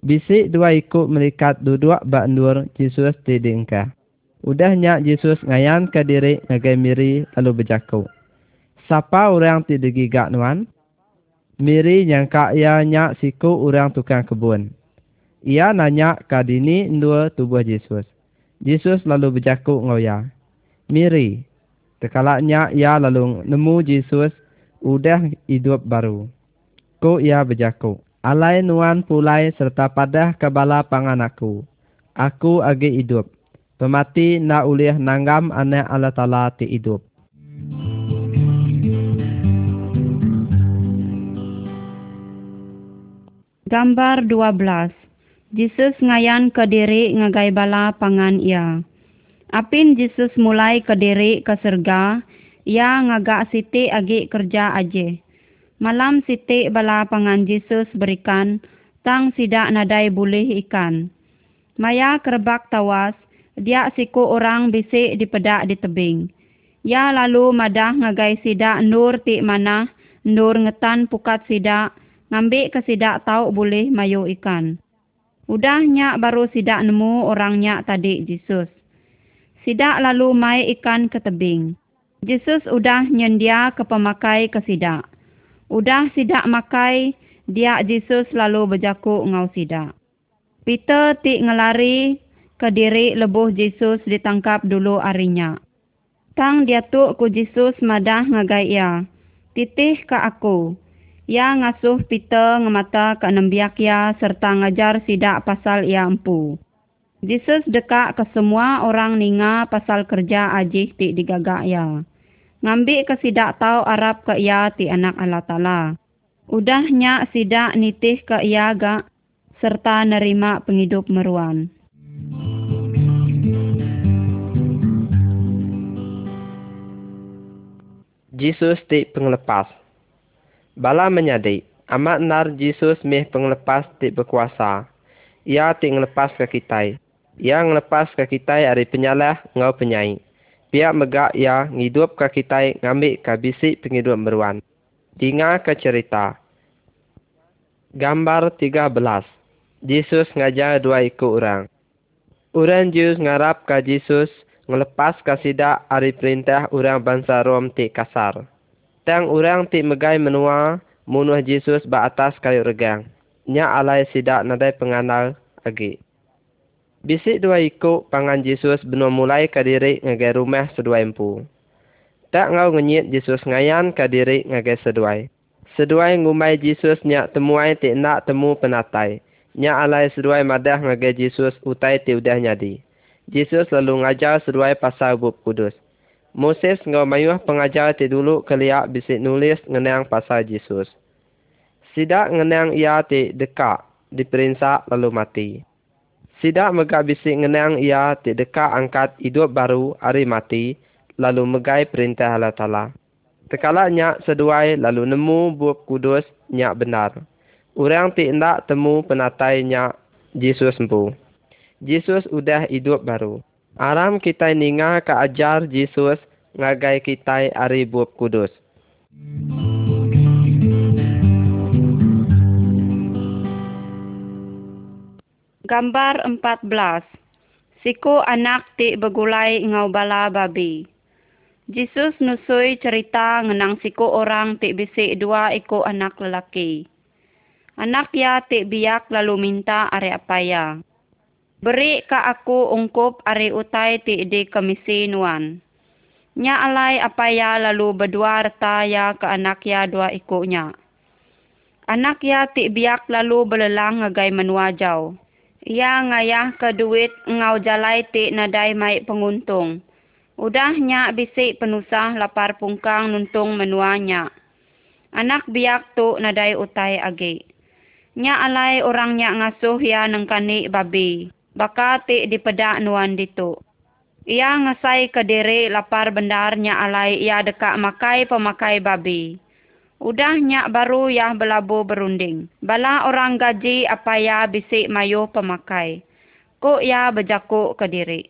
Bisik 0.00 0.48
dua 0.48 0.72
ikut 0.72 1.12
melikat 1.12 1.60
duduk 1.60 2.00
bak 2.08 2.32
Yesus 2.80 3.12
di 3.28 3.36
dingkah. 3.36 3.92
Udahnya 4.40 4.96
Yesus 5.02 5.36
ngayan 5.44 5.92
ke 5.92 6.00
diri 6.06 6.40
ngagai 6.48 6.76
Miri 6.80 7.28
lalu 7.36 7.60
berjaku. 7.60 8.08
Siapa 8.88 9.28
orang 9.28 9.68
tidak 9.68 9.92
gigak 9.92 10.32
nuan? 10.32 10.64
Miri 11.60 12.08
nyangka 12.08 12.56
ia 12.56 12.80
nyak 12.80 13.20
siku 13.20 13.68
orang 13.68 13.92
tukang 13.92 14.24
kebun. 14.24 14.72
Ia 15.44 15.76
nanya 15.76 16.16
ke 16.24 16.40
dini 16.40 16.88
dua 16.96 17.28
tubuh 17.28 17.60
Yesus. 17.60 18.08
Yesus 18.64 19.04
lalu 19.04 19.38
berjaku 19.38 19.84
ngoya. 19.84 20.24
Miri, 20.88 21.44
tekalaknya 22.00 22.72
ia 22.72 22.96
lalu 22.96 23.44
nemu 23.44 23.84
Yesus 23.84 24.32
udah 24.80 25.28
hidup 25.44 25.84
baru. 25.84 26.24
Ko 26.98 27.20
ia 27.20 27.44
berjaku. 27.44 28.00
Alai 28.24 28.64
nuan 28.64 29.04
pulai 29.04 29.52
serta 29.54 29.92
padah 29.92 30.32
kebala 30.40 30.80
pangan 30.80 31.22
aku. 31.22 31.60
Aku 32.16 32.64
agi 32.64 33.04
hidup. 33.04 33.30
Pemati 33.78 34.42
nak 34.42 34.66
ulih 34.66 34.98
nanggam 34.98 35.54
anak 35.54 35.86
Allah 35.86 36.10
Ta'ala 36.10 36.50
ti 36.50 36.66
hidup. 36.66 37.07
Gambar 43.68 44.24
12. 44.24 44.96
Jesus 45.52 45.92
ngayan 46.00 46.48
ke 46.48 46.64
diri 46.64 47.12
ngagai 47.12 47.52
bala 47.52 47.92
pangan 47.92 48.40
ia. 48.40 48.80
Apin 49.52 49.92
Jesus 49.92 50.32
mulai 50.40 50.80
ke 50.80 50.96
diri 50.96 51.44
ke 51.44 51.52
serga, 51.60 52.24
ia 52.64 52.96
ngagak 53.04 53.52
siti 53.52 53.92
agi 53.92 54.24
kerja 54.32 54.72
aje. 54.72 55.20
Malam 55.84 56.24
siti 56.24 56.72
bala 56.72 57.04
pangan 57.12 57.44
Jesus 57.44 57.84
berikan, 57.92 58.56
tang 59.04 59.36
sidak 59.36 59.68
nadai 59.68 60.08
boleh 60.08 60.64
ikan. 60.64 61.12
Maya 61.76 62.16
kerbak 62.24 62.72
tawas, 62.72 63.12
dia 63.60 63.92
siku 63.92 64.32
orang 64.32 64.72
bisik 64.72 65.20
di 65.20 65.28
pedak 65.28 65.68
di 65.68 65.76
tebing. 65.76 66.32
Ya 66.88 67.12
lalu 67.12 67.52
madah 67.52 67.92
ngagai 68.00 68.40
sidak 68.40 68.80
nur 68.80 69.20
ti 69.20 69.44
mana, 69.44 69.92
nur 70.24 70.56
ngetan 70.56 71.04
pukat 71.04 71.44
sidak, 71.44 71.92
ngambil 72.28 72.72
ke 72.72 72.80
sidak 72.84 73.24
tahu 73.24 73.52
boleh 73.52 73.88
mayu 73.88 74.28
ikan. 74.28 74.76
Udahnya 75.48 76.20
baru 76.20 76.44
sidak 76.52 76.84
nemu 76.84 77.24
orangnya 77.24 77.80
tadi 77.80 78.24
Jesus. 78.28 78.68
Sidak 79.64 80.00
lalu 80.04 80.36
mai 80.36 80.68
ikan 80.76 81.08
ke 81.08 81.20
tebing. 81.20 81.72
Jesus 82.24 82.60
udah 82.68 83.08
nyendia 83.08 83.72
ke 83.72 83.84
pemakai 83.84 84.52
ke 84.52 84.60
sidak. 84.68 85.08
Udah 85.72 86.08
sidak 86.16 86.44
makai, 86.48 87.16
dia 87.48 87.80
Jesus 87.84 88.28
lalu 88.36 88.76
berjaku 88.76 89.24
ngau 89.28 89.48
sidak. 89.56 89.96
Peter 90.68 91.16
ti 91.24 91.40
ngelari 91.40 92.20
ke 92.60 92.68
diri 92.68 93.16
lebuh 93.16 93.48
Jesus 93.54 94.04
ditangkap 94.04 94.64
dulu 94.68 95.00
arinya. 95.00 95.56
Tang 96.36 96.68
dia 96.68 96.84
tu 96.84 97.16
ku 97.16 97.30
Jesus 97.32 97.72
madah 97.80 98.28
ngagai 98.28 98.68
ia. 98.68 99.04
Titih 99.56 100.04
ke 100.04 100.14
aku. 100.14 100.76
Ia 101.28 101.60
ngasuh 101.60 102.08
Peter 102.08 102.56
ngemata 102.56 103.20
ke 103.20 103.28
nembiak 103.28 103.76
ia 103.76 104.16
serta 104.16 104.48
ngajar 104.48 105.04
sidak 105.04 105.44
pasal 105.44 105.84
ia 105.84 106.08
empu. 106.08 106.56
Jesus 107.20 107.68
dekak 107.68 108.16
ke 108.16 108.24
semua 108.32 108.80
orang 108.88 109.20
ninga 109.20 109.68
pasal 109.68 110.08
kerja 110.08 110.56
ajih 110.56 110.96
ti 110.96 111.12
digagak 111.12 111.68
ia. 111.68 112.00
Ngambil 112.64 113.04
ke 113.04 113.20
sidak 113.20 113.60
tau 113.60 113.84
Arab 113.84 114.24
ke 114.24 114.40
ia 114.40 114.72
ti 114.72 114.88
anak 114.88 115.20
Allah 115.20 115.44
Ta'ala. 115.44 115.80
Udahnya 116.48 117.28
sidak 117.28 117.76
nitih 117.76 118.24
ke 118.24 118.40
ia 118.40 118.72
gak 118.72 119.04
serta 119.60 120.08
nerima 120.08 120.64
penghidup 120.64 121.12
meruan. 121.12 121.68
Jesus 128.32 128.80
ti 128.88 129.04
penglepas. 129.12 129.87
Bala 130.78 131.10
menyadi, 131.10 131.66
amat 131.90 132.22
nar 132.22 132.54
Jesus 132.54 133.02
meh 133.02 133.26
penglepas 133.26 133.82
ti 133.98 134.14
berkuasa. 134.14 134.86
Ia 135.42 135.74
ti 135.74 135.90
ngelepas 135.90 136.30
ke 136.38 136.46
kita. 136.46 136.94
Ia 137.34 137.58
ngelepas 137.66 138.14
ke 138.14 138.22
kita 138.30 138.62
dari 138.62 138.86
penyalah 138.86 139.42
ngau 139.58 139.74
penyai. 139.74 140.22
Pihak 140.70 140.94
megak 140.94 141.34
ia 141.34 141.66
ngidup 141.66 142.14
ke 142.14 142.30
kita 142.30 142.78
ngambil 142.78 143.18
ke 143.26 143.32
bisik 143.42 143.82
penghidup 143.82 144.14
meruan. 144.22 144.62
Tinggal 145.18 145.58
ke 145.66 145.74
cerita. 145.74 146.38
Gambar 147.98 148.54
13. 148.54 149.26
Yesus 149.82 150.30
ngajar 150.38 150.78
dua 150.78 151.02
ikut 151.02 151.42
orang. 151.42 151.66
Orang 152.54 152.94
Jews 152.94 153.18
ngarap 153.18 153.66
ke 153.66 153.82
Yesus 153.82 154.30
ngelepas 154.70 155.18
kasidak 155.26 155.82
hari 155.90 156.14
perintah 156.14 156.70
orang 156.70 157.02
bangsa 157.02 157.42
Rom 157.42 157.74
ti 157.74 157.90
kasar. 157.90 158.46
Tang 159.08 159.24
orang 159.32 159.64
ti 159.72 159.80
megai 159.80 160.20
menua 160.20 160.84
munuh 161.08 161.40
Yesus 161.40 161.80
ba 161.88 162.12
atas 162.12 162.36
kayu 162.44 162.60
regang. 162.60 163.08
Nya 163.48 163.64
alai 163.64 164.04
sidak 164.12 164.44
nadai 164.44 164.76
penganal 164.76 165.32
agi. 165.64 165.96
Bisik 167.08 167.40
dua 167.40 167.56
ikut 167.64 168.12
pangan 168.12 168.44
Yesus 168.44 168.84
benua 168.84 169.08
mulai 169.08 169.48
ke 169.48 169.64
diri 169.64 170.04
rumah 170.36 170.68
sedua 170.76 171.00
empu. 171.00 171.40
Tak 172.36 172.52
ngau 172.52 172.76
ngenyit 172.76 173.08
Yesus 173.08 173.40
ngayan 173.48 173.96
ke 173.96 174.04
diri 174.12 174.44
seduai. 174.84 175.32
Seduai 175.80 176.20
ngumai 176.20 176.60
Yesus 176.60 177.00
nyak 177.00 177.32
temuai 177.32 177.80
ti 177.80 177.96
nak 177.96 178.28
temu 178.28 178.60
penatai. 178.60 179.24
Nyak 179.56 179.88
alai 179.88 180.12
seduai 180.12 180.44
madah 180.44 180.84
ngagai 180.84 181.16
Yesus 181.16 181.56
utai 181.64 181.96
ti 182.04 182.12
udah 182.12 182.36
nyadi. 182.36 182.84
Yesus 183.32 183.72
lalu 183.72 184.04
ngajar 184.04 184.44
seduai 184.44 184.76
pasal 184.76 185.16
bub 185.16 185.40
kudus. 185.48 185.72
Moses 186.36 186.76
ngau 186.84 187.08
mayuh 187.08 187.40
pengajar 187.40 187.96
ti 187.96 188.04
dulu 188.08 188.44
keliak 188.44 188.92
bisik 188.92 189.16
nulis 189.16 189.56
ngenang 189.64 190.04
pasal 190.08 190.44
Yesus. 190.44 190.88
Sidak 191.96 192.30
ngenang 192.30 192.76
ia 192.76 193.00
ti 193.00 193.32
dekak 193.32 193.84
diperinsak 194.12 194.84
lalu 194.92 195.08
mati. 195.08 195.48
Sidak 196.38 196.70
megak 196.76 197.08
bisik 197.08 197.32
ngenang 197.32 197.80
ia 197.80 198.12
ti 198.20 198.36
dekak 198.36 198.70
angkat 198.70 199.16
hidup 199.18 199.50
baru 199.50 199.96
hari 199.98 200.28
mati 200.28 200.76
lalu 201.18 201.42
megai 201.48 201.88
perintah 201.88 202.36
Allah 202.36 202.54
Ta'ala. 202.54 202.84
Tekala 203.48 203.88
nyak 203.88 204.28
seduai 204.28 204.76
lalu 204.76 205.08
nemu 205.08 205.56
buah 205.56 205.80
kudus 205.88 206.22
nyak 206.52 206.76
benar. 206.84 207.16
Orang 207.72 208.12
ti 208.12 208.28
ndak 208.28 208.68
temu 208.68 209.00
penatai 209.00 209.64
nyak 209.64 209.96
Yesus 210.36 210.76
empu. 210.76 211.16
Yesus 211.80 212.28
udah 212.28 212.68
hidup 212.68 213.02
baru. 213.02 213.40
Aram 213.78 214.18
kita 214.18 214.50
ninga 214.58 214.98
ke 215.06 215.14
ajar 215.14 215.62
Yesus 215.70 216.18
ngagai 216.58 216.98
kita 216.98 217.46
hari 217.54 217.86
buah 217.86 218.10
kudus. 218.18 218.50
Gambar 225.62 226.26
14. 226.26 227.06
Siku 227.86 228.18
anak 228.26 228.66
ti 228.74 228.98
begulai 228.98 229.62
ngau 229.62 229.94
bala 229.94 230.26
babi. 230.26 230.82
Jesus 231.70 232.18
nusui 232.18 232.82
cerita 232.82 233.46
ngenang 233.46 233.78
siku 233.78 234.10
orang 234.10 234.58
ti 234.58 234.74
bisik 234.74 235.22
dua 235.22 235.54
iko 235.54 235.86
anak 235.86 236.18
lelaki. 236.18 236.82
Anak 237.78 238.10
ya 238.10 238.42
ti 238.42 238.66
biak 238.66 239.06
lalu 239.14 239.38
minta 239.38 239.86
are 239.94 240.10
apaya. 240.10 240.82
Beri 241.58 242.06
ka 242.06 242.22
aku 242.22 242.70
ungkup 242.70 243.18
are 243.26 243.50
utai 243.50 243.98
ti 244.06 244.22
di 244.30 244.46
komisi 244.46 245.10
nuan. 245.10 245.58
Nya 246.38 246.54
alai 246.70 247.02
apaya 247.02 247.58
lalu 247.58 247.98
berdua 247.98 248.46
reta 248.46 248.86
ya 248.86 249.18
ke 249.18 249.26
anak 249.26 249.66
ya 249.66 249.90
dua 249.90 250.14
ikunya. 250.14 250.70
Anak 251.90 252.22
ya 252.22 252.46
ti 252.46 252.70
biak 252.70 253.10
lalu 253.10 253.42
belelang 253.42 254.06
ngagai 254.06 254.30
menua 254.30 254.70
jauh. 254.70 255.18
Ia 255.66 255.98
ngayah 256.06 256.54
ke 256.54 256.78
duit 256.78 257.10
ngau 257.26 257.58
jalai 257.58 258.06
ti 258.14 258.30
nadai 258.30 258.78
mai 258.78 259.02
penguntung. 259.02 259.82
Udahnya 260.38 261.10
bisik 261.10 261.58
penusah 261.58 262.14
lapar 262.14 262.54
pungkang 262.62 263.10
nuntung 263.10 263.58
menuanya. 263.58 264.30
Anak 265.10 265.42
biak 265.50 265.98
tu 265.98 266.22
nadai 266.22 266.54
utai 266.54 267.02
agi. 267.02 267.42
Nya 268.14 268.46
alai 268.46 268.78
orangnya 268.78 269.34
ngasuh 269.34 269.82
ya 269.82 270.06
nengkani 270.06 270.70
babi. 270.70 271.34
Baka 271.58 272.06
ti 272.06 272.30
dipedak 272.30 272.78
nuan 272.86 273.18
ditu. 273.18 273.58
Ia 274.30 274.54
ngasai 274.62 275.10
ke 275.10 275.26
diri 275.26 275.66
lapar 275.66 276.14
bendarnya 276.14 276.78
alai 276.78 277.18
ia 277.18 277.42
dekak 277.42 277.74
makai 277.82 278.30
pemakai 278.30 278.78
babi. 278.78 279.42
Udahnya 279.98 280.70
baru 280.70 281.10
ya 281.10 281.34
belabu 281.34 281.82
berunding. 281.82 282.46
Bala 282.62 283.10
orang 283.10 283.42
gaji 283.42 283.90
apa 283.90 284.14
ya 284.22 284.46
bisik 284.46 284.86
mayu 284.86 285.26
pemakai. 285.34 286.06
Kok 286.62 286.78
ya 286.86 287.10
bejaku 287.10 287.74
ke 287.74 287.90
diri. 287.90 288.22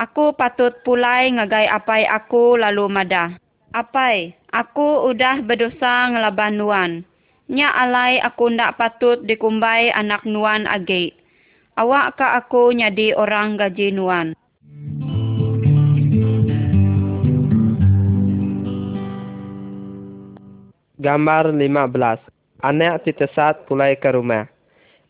Aku 0.00 0.32
patut 0.32 0.72
pulai 0.80 1.28
ngagai 1.28 1.68
apai 1.68 2.08
aku 2.08 2.56
lalu 2.56 2.88
madah. 2.88 3.36
Apai, 3.76 4.32
aku 4.48 5.12
udah 5.12 5.44
berdosa 5.44 6.08
ngelaban 6.08 6.56
nuan. 6.56 7.04
Nya 7.52 7.68
alai 7.76 8.16
aku 8.24 8.48
ndak 8.48 8.80
patut 8.80 9.20
dikumbai 9.28 9.92
anak 9.92 10.24
nuan 10.24 10.64
agi. 10.64 11.12
Awak 11.72 12.20
ka 12.20 12.36
aku 12.36 12.68
nyadi 12.76 13.16
orang 13.16 13.56
gaji 13.56 13.96
nuan. 13.96 14.36
Gambar 21.00 21.56
15. 21.56 22.28
Anak 22.60 23.08
titesat 23.08 23.64
pulai 23.64 23.96
ke 23.96 24.12
rumah. 24.12 24.52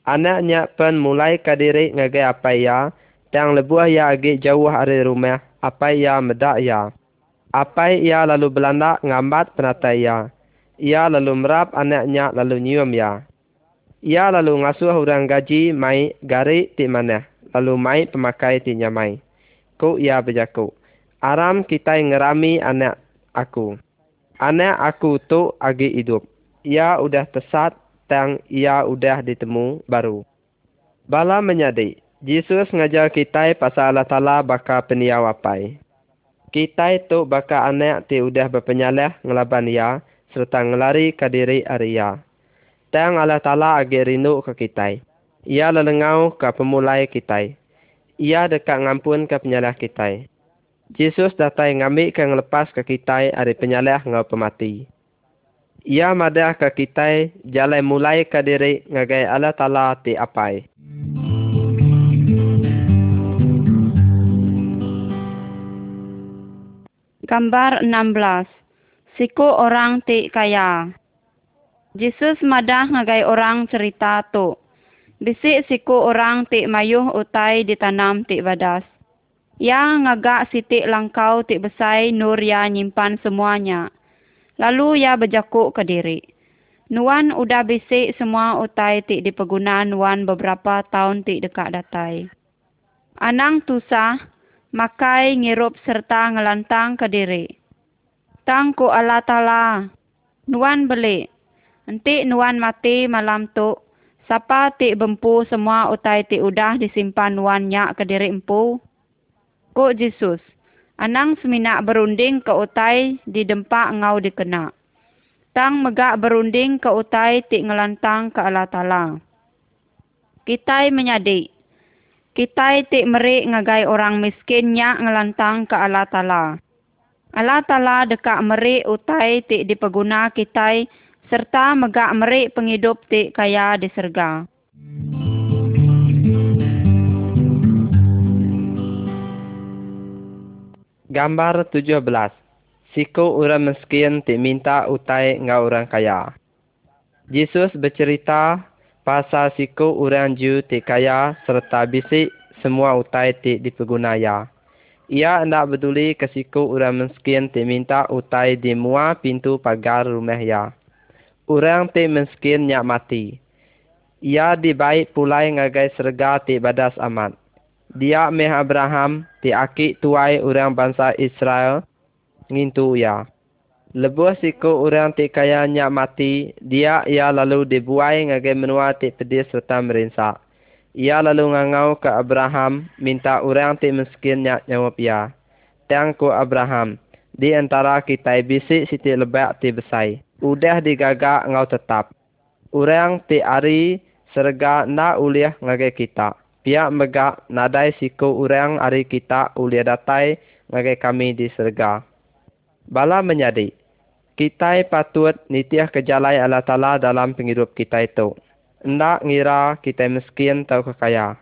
Anaknya 0.07 0.71
pun 0.79 1.03
mulai 1.03 1.43
ke 1.43 1.51
diri 1.59 1.91
ngagai 1.99 2.31
apa 2.31 2.55
ya, 2.55 2.95
dan 3.35 3.59
lebuah 3.59 3.91
ya 3.91 4.15
agi 4.15 4.39
jauh 4.39 4.71
dari 4.71 5.03
rumah, 5.03 5.43
apa 5.67 5.91
ya 5.91 6.23
medak 6.23 6.63
ya. 6.63 6.95
Apa 7.51 7.91
ya 7.91 8.23
lalu 8.23 8.47
belanda 8.55 9.03
ngambat 9.03 9.59
penatai 9.59 10.07
ya. 10.07 10.31
Ia 10.79 11.11
lalu 11.11 11.43
merap 11.43 11.75
anaknya 11.75 12.31
lalu 12.31 12.63
nyium 12.63 12.95
ya. 12.95 13.27
Ia 14.03 14.35
lalu 14.35 14.67
ngasuh 14.67 14.99
orang 14.99 15.31
gaji 15.31 15.71
mai 15.71 16.11
gari 16.27 16.75
ti 16.75 16.91
mana, 16.91 17.23
lalu 17.55 17.79
mai 17.79 18.01
pemakai 18.11 18.59
ti 18.59 18.75
nyamai. 18.75 19.23
Ku 19.79 19.95
ia 19.95 20.19
berjaku. 20.19 20.75
Aram 21.23 21.63
kita 21.63 21.95
ngerami 22.03 22.59
anak 22.59 22.99
aku. 23.31 23.79
Anak 24.43 24.75
aku 24.83 25.23
tu 25.31 25.55
agi 25.63 25.87
hidup. 25.95 26.27
Ia 26.67 26.99
udah 26.99 27.31
tesat 27.31 27.79
tang 28.11 28.43
ia 28.51 28.83
udah 28.83 29.23
ditemu 29.23 29.87
baru. 29.87 30.27
Bala 31.07 31.39
menyadi, 31.39 32.03
Yesus 32.27 32.75
ngajar 32.75 33.07
kita 33.15 33.55
pasal 33.55 33.95
Allah 33.95 34.07
Ta'ala 34.07 34.43
baka 34.43 34.83
peniaw 34.83 35.31
apai. 35.31 35.79
Kita 36.51 36.91
tu 37.07 37.23
baka 37.23 37.71
anak 37.71 38.11
ti 38.11 38.19
udah 38.19 38.51
berpenyalah 38.51 39.15
ngelaban 39.23 39.71
ia 39.71 40.03
serta 40.35 40.59
ngelari 40.59 41.15
ke 41.15 41.31
diri 41.31 41.63
Arya. 41.63 42.19
Tang 42.93 43.17
Allah 43.17 43.41
Ta'ala 43.41 43.81
agi 43.81 44.05
rindu 44.05 44.45
ke 44.45 44.53
kita. 44.53 45.01
Ia 45.49 45.73
lelengau 45.73 46.37
ke 46.37 46.45
pemulai 46.53 47.09
kita. 47.09 47.49
Ia 48.21 48.45
dekat 48.53 48.85
ngampun 48.85 49.25
ke 49.25 49.41
penyalah 49.41 49.73
kita. 49.73 50.29
Yesus 51.01 51.33
datang 51.41 51.81
ngambil 51.81 52.13
ke 52.13 52.21
ngelepas 52.21 52.69
ke 52.77 52.85
kita 52.85 53.33
dari 53.33 53.57
penyalah 53.57 54.05
ngau 54.05 54.29
pemati. 54.29 54.85
Ia 55.89 56.13
madah 56.13 56.53
ke 56.61 56.69
kita 56.85 57.33
jalan 57.49 57.81
mulai 57.81 58.29
ke 58.29 58.45
diri 58.45 58.85
ngagai 58.93 59.25
Allah 59.25 59.57
Ta'ala 59.57 59.97
ti 60.05 60.13
apai. 60.13 60.69
Gambar 67.25 67.89
16. 67.89 69.17
Siku 69.17 69.49
orang 69.49 70.05
ti 70.05 70.29
kaya. 70.29 70.93
Jesus 71.93 72.41
madah 72.41 72.89
ngagai 72.89 73.29
orang 73.29 73.69
cerita 73.69 74.25
tu. 74.33 74.57
Bisik 75.21 75.69
siku 75.69 76.09
orang 76.09 76.49
ti 76.49 76.65
mayuh 76.65 77.13
utai 77.13 77.69
ditanam 77.69 78.25
ti 78.25 78.41
badas. 78.41 78.83
Ya 79.61 79.93
ngagak 80.01 80.49
sitik 80.51 80.89
langkau 80.89 81.45
ti 81.45 81.61
besai 81.61 82.11
nur 82.11 82.41
ya 82.41 82.65
nyimpan 82.67 83.21
semuanya. 83.21 83.93
Lalu 84.57 85.05
ya 85.05 85.21
berjakuk 85.21 85.77
ke 85.77 85.85
diri. 85.85 86.21
Nuan 86.93 87.33
udah 87.33 87.65
bisik 87.65 88.17
semua 88.21 88.61
utai 88.61 89.01
ti 89.05 89.25
dipegunaan 89.25 89.93
Nuan 89.93 90.29
beberapa 90.29 90.85
tahun 90.93 91.25
ti 91.25 91.41
dekat 91.41 91.73
datai. 91.73 92.29
Anang 93.17 93.65
tusah, 93.65 94.21
makai 94.77 95.37
ngirup 95.41 95.77
serta 95.85 96.37
ngelantang 96.37 97.01
ke 97.01 97.09
diri. 97.09 97.49
Tang 98.45 98.77
ku 98.77 98.93
Allah 98.93 99.25
Ta'ala. 99.25 99.89
Nuan 100.51 100.85
beli. 100.85 101.32
Nanti 101.87 102.23
Nuan 102.23 102.63
mati 102.63 103.11
malam 103.11 103.51
tu. 103.51 103.75
Siapa 104.31 104.71
ti 104.79 104.95
bempu 104.95 105.43
semua 105.51 105.91
utai 105.91 106.23
ti 106.23 106.39
udah 106.39 106.79
disimpan 106.79 107.35
Nuan 107.35 107.67
nyak 107.67 107.99
ke 107.99 108.07
diri 108.07 108.31
empu? 108.31 108.79
Ku 109.75 109.85
Jesus. 109.99 110.39
Anang 111.03 111.35
seminak 111.43 111.83
berunding 111.83 112.39
ke 112.39 112.53
utai 112.55 113.19
di 113.27 113.43
dempak 113.43 113.91
ngau 113.99 114.23
dikena. 114.23 114.71
Tang 115.53 115.83
megak 115.83 116.23
berunding 116.23 116.79
ke 116.79 116.87
utai 116.87 117.43
ti 117.51 117.61
ngelantang 117.61 118.31
ke 118.31 118.41
Allah 118.41 118.65
Ta'ala. 118.71 119.19
Kitai 120.47 120.95
menyadik. 120.95 121.51
Kitai 122.33 122.89
ti 122.89 123.05
merik 123.05 123.51
ngagai 123.51 123.85
orang 123.85 124.23
miskin 124.23 124.73
nyak 124.73 125.03
ngelantang 125.03 125.69
ke 125.69 125.77
Allah 125.77 126.07
Ta'ala. 126.09 126.57
Allah 127.37 127.61
Ta'ala 127.67 128.09
dekak 128.09 128.41
merik 128.41 128.89
utai 128.89 129.45
ti 129.45 129.67
dipeguna 129.67 130.33
kitai 130.33 130.89
serta 131.31 131.75
megak 131.79 132.11
merik 132.19 132.55
penghidup 132.57 133.03
ti 133.07 133.35
kaya 133.35 133.77
di 133.77 133.87
serga. 133.93 134.47
Gambar 141.13 141.69
17. 141.69 142.01
Siku 142.97 143.37
orang 143.37 143.69
miskin 143.69 144.25
ti 144.25 144.41
minta 144.41 144.89
utai 144.89 145.37
ngau 145.37 145.69
orang 145.69 145.85
kaya. 145.85 146.33
Yesus 147.29 147.69
bercerita 147.77 148.65
pasal 149.05 149.53
siku 149.57 149.93
orang 150.01 150.33
Jew 150.41 150.65
ti 150.65 150.81
kaya 150.81 151.37
serta 151.45 151.85
bisik 151.85 152.33
semua 152.65 152.97
utai 152.97 153.37
ti 153.45 153.61
dipergunaya. 153.61 154.49
Ia 155.13 155.45
hendak 155.45 155.77
peduli 155.77 156.17
ke 156.17 156.33
siku 156.33 156.73
orang 156.73 157.05
miskin 157.05 157.53
ti 157.53 157.61
minta 157.69 158.09
utai 158.09 158.57
di 158.57 158.73
mua 158.73 159.13
pintu 159.13 159.61
pagar 159.61 160.09
rumah 160.09 160.41
ya. 160.41 160.73
Orang 161.53 161.93
ti 161.93 162.09
miskin 162.09 162.65
nyak 162.65 162.81
mati. 162.89 163.37
Ia 164.25 164.57
dibaik 164.57 165.13
pulai 165.13 165.53
ngagai 165.53 165.93
serga 166.01 166.41
ti 166.41 166.57
badas 166.57 166.97
amat. 166.97 167.37
Dia 167.93 168.33
meh 168.33 168.49
Abraham 168.49 169.29
ti 169.45 169.53
aki 169.53 170.01
tuai 170.01 170.41
orang 170.41 170.73
bangsa 170.73 171.13
Israel 171.21 171.85
ngintu 172.49 172.97
ya. 172.97 173.29
Lebuh 173.93 174.33
siku 174.41 174.89
orang 174.89 175.13
ti 175.13 175.29
kaya 175.29 175.69
nyak 175.69 175.93
mati, 175.93 176.57
dia 176.65 177.05
ia 177.05 177.29
lalu 177.29 177.69
dibuai 177.69 178.33
ngagai 178.33 178.57
menua 178.57 178.97
ti 178.97 179.13
pedis 179.13 179.45
serta 179.53 179.85
merinsak. 179.85 180.41
Ia 180.97 181.21
lalu 181.21 181.53
ngangau 181.53 182.01
ke 182.01 182.09
Abraham 182.09 182.89
minta 182.97 183.45
orang 183.45 183.77
ti 183.77 183.93
miskin 183.93 184.49
nyak 184.49 184.65
nyawap 184.65 184.97
ya. 184.97 185.37
Tiang 185.93 186.17
ku 186.17 186.33
Abraham, 186.33 186.97
di 187.37 187.57
antara 187.57 188.05
kita 188.05 188.41
bisik 188.45 188.89
siti 188.89 189.13
lebak 189.17 189.61
ti 189.61 189.73
besai. 189.73 190.21
Udah 190.43 190.83
digagak 190.83 191.49
ngau 191.49 191.67
tetap. 191.69 192.13
Orang 192.73 193.21
ti 193.29 193.41
ari 193.45 194.01
serga 194.33 194.89
na 194.89 195.21
uliah 195.21 195.53
ngagai 195.61 195.93
kita 195.93 196.43
pihak 196.63 196.95
megak 196.95 197.43
nadai 197.51 197.95
siku 197.99 198.47
urang 198.47 198.79
hari 198.79 199.03
kita 199.03 199.51
ulia 199.59 199.83
datai 199.83 200.39
ngagai 200.71 200.99
kami 200.99 201.35
di 201.35 201.51
serga. 201.59 202.01
Bala 202.89 203.23
menyadi, 203.23 203.71
kita 204.39 204.83
patut 204.89 205.37
nitiah 205.47 205.91
kejalai 205.91 206.39
Allah 206.39 206.65
Ta'ala 206.65 206.99
dalam 206.99 207.35
penghidup 207.35 207.75
kita 207.79 208.07
itu. 208.07 208.35
Ndak 208.83 209.23
ngira 209.23 209.79
kita 209.79 210.11
miskin 210.11 210.67
atau 210.67 210.83
kekaya. 210.83 211.39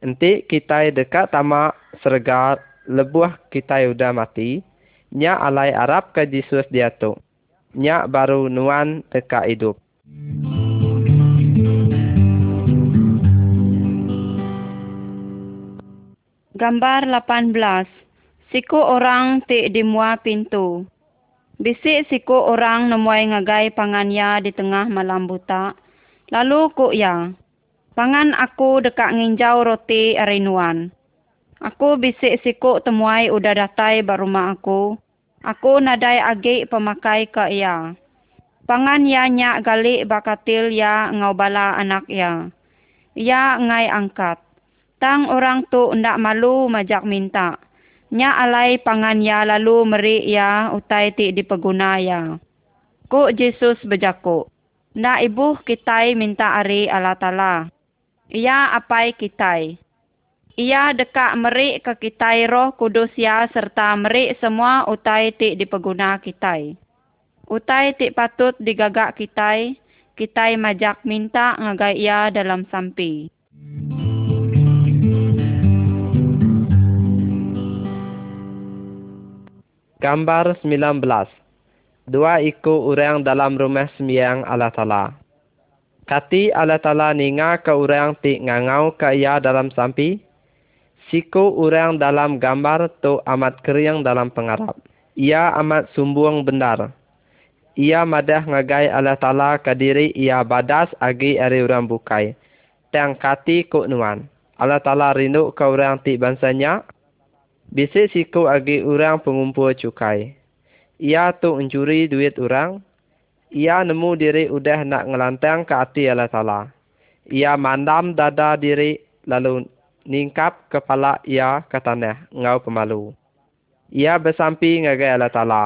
Nanti 0.00 0.40
kita 0.48 0.88
dekat 0.88 1.28
tamak 1.28 1.76
serga 2.00 2.56
lebuah 2.88 3.36
kita 3.52 3.84
sudah 3.92 4.16
mati, 4.16 4.64
nya 5.10 5.34
alai 5.42 5.74
Arab 5.74 6.14
ke 6.14 6.22
Yesus 6.26 6.66
dia 6.70 6.90
tu. 6.94 7.18
Nya 7.74 8.06
baru 8.06 8.50
nuan 8.50 9.02
dekat 9.10 9.50
hidup. 9.50 9.78
Gambar 16.54 17.08
18. 17.08 17.86
Siku 18.50 18.76
orang 18.76 19.40
ti 19.46 19.70
di 19.70 19.80
mua 19.86 20.18
pintu. 20.18 20.84
Bisik 21.60 22.10
siku 22.10 22.34
orang 22.34 22.90
nemuai 22.90 23.32
ngagai 23.32 23.72
pangannya 23.72 24.42
di 24.44 24.50
tengah 24.50 24.90
malam 24.90 25.30
buta. 25.30 25.72
Lalu 26.34 26.60
ku 26.74 26.90
ya. 26.90 27.32
Pangan 27.94 28.32
aku 28.36 28.82
dekat 28.84 29.12
nginjau 29.12 29.66
roti 29.66 30.14
arinuan. 30.16 30.92
Aku 31.60 32.00
bisik 32.00 32.40
siku 32.40 32.80
temuai 32.80 33.28
udah 33.28 33.52
datai 33.52 34.00
barumah 34.00 34.56
aku. 34.56 34.96
Aku 35.44 35.76
nadai 35.76 36.16
agi 36.16 36.64
pemakai 36.64 37.28
ke 37.28 37.52
ia. 37.52 37.92
Pangan 38.64 39.04
ya 39.04 39.28
nyak 39.28 39.68
galik 39.68 40.08
bakatil 40.08 40.72
ya 40.72 41.12
ngau 41.12 41.36
bala 41.36 41.76
anak 41.76 42.08
ya. 42.08 42.48
Ya 43.12 43.60
ngai 43.60 43.92
angkat. 43.92 44.40
Tang 44.96 45.28
orang 45.28 45.68
tu 45.68 45.92
ndak 45.92 46.16
malu 46.16 46.64
majak 46.72 47.04
minta. 47.04 47.60
Nya 48.08 48.40
alai 48.40 48.80
pangan 48.80 49.20
ya 49.20 49.44
lalu 49.44 49.84
meri 49.84 50.24
ya 50.32 50.72
utai 50.72 51.12
ti 51.12 51.28
dipeguna 51.28 52.00
ya. 52.00 52.40
Ku 53.12 53.28
Yesus 53.28 53.76
bejaku. 53.84 54.48
Ndak 54.96 55.28
ibu 55.28 55.60
kitai 55.60 56.16
minta 56.16 56.56
ari 56.56 56.88
Allah 56.88 57.20
Ta'ala. 57.20 57.54
Ia 58.32 58.72
apai 58.80 59.12
kitai. 59.12 59.89
Ia 60.60 60.92
dekat 60.92 61.40
meri 61.40 61.80
ke 61.80 61.96
kitai 61.96 62.44
roh 62.44 62.76
kudus 62.76 63.08
ya 63.16 63.48
serta 63.48 63.96
meri 63.96 64.36
semua 64.44 64.84
utai 64.84 65.32
ti 65.32 65.56
dipeguna 65.56 66.20
kitai. 66.20 66.76
Utai 67.48 67.96
ti 67.96 68.12
patut 68.12 68.52
digagak 68.60 69.16
kitai. 69.16 69.80
Kitai 70.20 70.60
majak 70.60 71.00
minta 71.08 71.56
ngagai 71.56 71.96
ia 71.96 72.28
dalam 72.28 72.68
sampi. 72.68 73.32
Gambar 79.96 80.60
19. 80.60 81.00
Dua 82.04 82.36
iku 82.44 82.92
orang 82.92 83.24
dalam 83.24 83.56
rumah 83.56 83.88
sembiang 83.96 84.44
Allah 84.44 84.68
Ta'ala. 84.76 85.04
Kati 86.04 86.52
Allah 86.52 86.76
Ta'ala 86.76 87.16
ninga 87.16 87.64
ke 87.64 87.72
orang 87.72 88.12
ti 88.20 88.36
ngangau 88.44 88.92
ke 89.00 89.16
ia 89.16 89.40
dalam 89.40 89.72
sampi. 89.72 90.28
Siku 91.10 91.58
orang 91.58 91.98
dalam 91.98 92.38
gambar 92.38 92.86
tu 93.02 93.18
amat 93.26 93.66
keriang 93.66 94.06
dalam 94.06 94.30
pengarap. 94.30 94.78
Ia 95.18 95.50
amat 95.58 95.90
sumbuang 95.98 96.46
benar. 96.46 96.94
Ia 97.74 98.06
madah 98.06 98.46
ngagai 98.46 98.86
Allah 98.86 99.18
Ta'ala 99.18 99.58
ke 99.58 99.74
diri 99.74 100.14
ia 100.14 100.46
badas 100.46 100.86
agi 101.02 101.34
ari 101.34 101.66
orang 101.66 101.90
bukai. 101.90 102.38
Tang 102.94 103.18
kati 103.18 103.66
ku 103.66 103.90
nuan. 103.90 104.30
Allah 104.54 104.78
Ta'ala 104.78 105.10
rindu 105.10 105.50
ke 105.50 105.66
orang 105.66 105.98
ti 106.06 106.14
bansanya. 106.14 106.86
Bisik 107.74 108.14
siku 108.14 108.46
agi 108.46 108.82
orang 108.82 109.18
pengumpul 109.18 109.74
cukai. 109.74 110.34
Ia 111.02 111.34
tu 111.34 111.58
mencuri 111.58 112.06
duit 112.06 112.38
orang. 112.38 112.78
Ia 113.50 113.82
nemu 113.82 114.14
diri 114.14 114.46
udah 114.46 114.86
nak 114.86 115.10
ngelantang 115.10 115.66
ke 115.66 115.74
hati 115.74 116.06
Allah 116.06 116.30
Ta'ala. 116.30 116.70
Ia 117.30 117.58
mandam 117.58 118.14
dada 118.14 118.54
diri 118.54 118.94
lalu 119.26 119.66
ningkap 120.04 120.68
kepala 120.72 121.20
ia 121.24 121.64
ke 121.68 121.78
tanah 121.80 122.28
ngau 122.32 122.58
pemalu. 122.62 123.12
Ia 123.90 124.16
bersampi 124.22 124.86
ngagai 124.86 125.18
Allah 125.18 125.32
Ta'ala. 125.32 125.62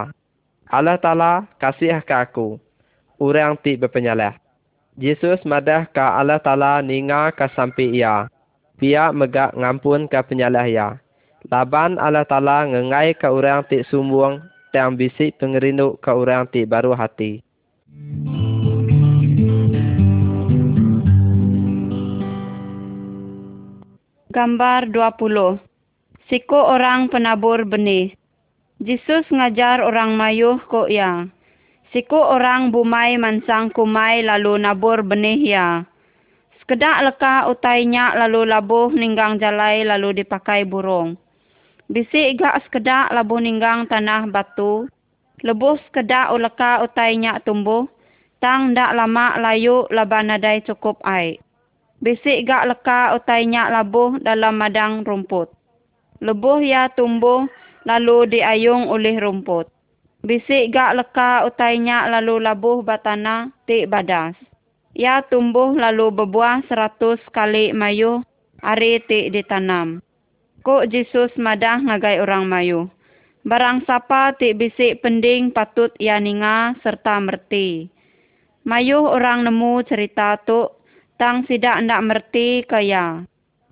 Allah 0.73 0.97
Ta'ala 0.97 1.44
kasih 1.61 2.01
ke 2.01 2.14
aku. 2.16 2.57
Orang 3.20 3.61
ti 3.61 3.77
berpenyalah. 3.77 4.40
Yesus 4.97 5.42
madah 5.44 5.90
ke 5.92 6.01
Allah 6.01 6.40
Ta'ala 6.40 6.81
ninga 6.81 7.35
ke 7.37 7.44
sampi 7.53 8.01
ia. 8.01 8.31
Pia 8.81 9.12
megak 9.12 9.55
ngampun 9.55 10.11
ke 10.11 10.18
penyalah 10.25 10.66
ia. 10.66 10.88
Laban 11.53 12.01
Allah 12.01 12.25
Ta'ala 12.25 12.64
ngengai 12.64 13.12
ke 13.14 13.29
orang 13.29 13.68
ti 13.68 13.85
sumbuang 13.87 14.40
dan 14.73 14.97
bisik 14.97 15.37
pengerindu 15.37 16.01
ke 16.01 16.11
orang 16.11 16.49
ti 16.49 16.64
baru 16.64 16.97
hati. 16.97 17.44
Gambar 24.35 24.90
20. 24.90 25.62
Siku 26.27 26.59
orang 26.59 27.07
penabur 27.07 27.62
benih. 27.62 28.18
Yesus 28.83 29.23
ngajar 29.31 29.79
orang 29.79 30.18
mayuh 30.18 30.59
ko 30.66 30.90
ya. 30.90 31.31
Siku 31.94 32.18
orang 32.18 32.75
bumai 32.75 33.14
mansang 33.14 33.70
kumai 33.70 34.27
lalu 34.27 34.59
nabur 34.59 35.07
benih 35.07 35.38
ya. 35.38 35.87
Sekedak 36.59 37.07
leka 37.07 37.47
utainya 37.47 38.11
lalu 38.18 38.51
labuh 38.51 38.90
ninggang 38.90 39.38
jalai 39.38 39.87
lalu 39.87 40.27
dipakai 40.27 40.66
burung. 40.66 41.14
Bisik 41.87 42.42
gak 42.42 42.66
sekedak 42.66 43.14
labuh 43.14 43.38
ninggang 43.38 43.87
tanah 43.87 44.27
batu. 44.27 44.90
Lebuh 45.47 45.79
sekedak 45.87 46.35
uleka 46.35 46.83
utainya 46.83 47.38
tumbuh. 47.47 47.87
Tang 48.42 48.75
dak 48.75 48.99
lama 48.99 49.38
layu 49.38 49.87
laban 49.94 50.27
nadai 50.27 50.59
cukup 50.66 50.99
air. 51.07 51.43
Bisik 52.05 52.45
gak 52.45 52.69
leka 52.69 53.17
utainya 53.17 53.73
labuh 53.73 54.21
dalam 54.21 54.61
madang 54.61 55.09
rumput. 55.09 55.49
Lebuh 56.21 56.61
ya 56.61 56.93
tumbuh 56.93 57.49
lalu 57.88 58.29
diayung 58.29 58.93
oleh 58.93 59.17
rumput. 59.17 59.73
Bisik 60.21 60.77
gak 60.77 61.01
leka 61.01 61.49
utainya 61.49 62.05
lalu 62.12 62.45
labuh 62.45 62.85
batana 62.85 63.49
ti 63.64 63.88
badas. 63.88 64.37
Ya 64.93 65.25
tumbuh 65.25 65.73
lalu 65.73 66.12
berbuah 66.12 66.69
seratus 66.69 67.25
kali 67.33 67.73
mayu 67.73 68.21
hari 68.61 69.01
ti 69.09 69.33
ditanam. 69.33 70.05
Kok 70.61 70.93
Yesus 70.93 71.33
madah 71.40 71.88
ngagai 71.88 72.21
orang 72.21 72.45
mayu. 72.45 72.93
Barang 73.49 73.81
sapa 73.88 74.37
ti 74.37 74.53
bisik 74.53 75.01
pending 75.01 75.57
patut 75.57 75.88
ya 75.97 76.21
ninga 76.21 76.77
serta 76.85 77.17
merti. 77.17 77.88
Mayu 78.69 79.09
orang 79.09 79.49
nemu 79.49 79.81
cerita 79.88 80.37
tu 80.45 80.69
tang 81.14 81.46
sidak 81.46 81.79
ndak 81.87 82.03
merti 82.03 82.66
kaya. 82.66 83.22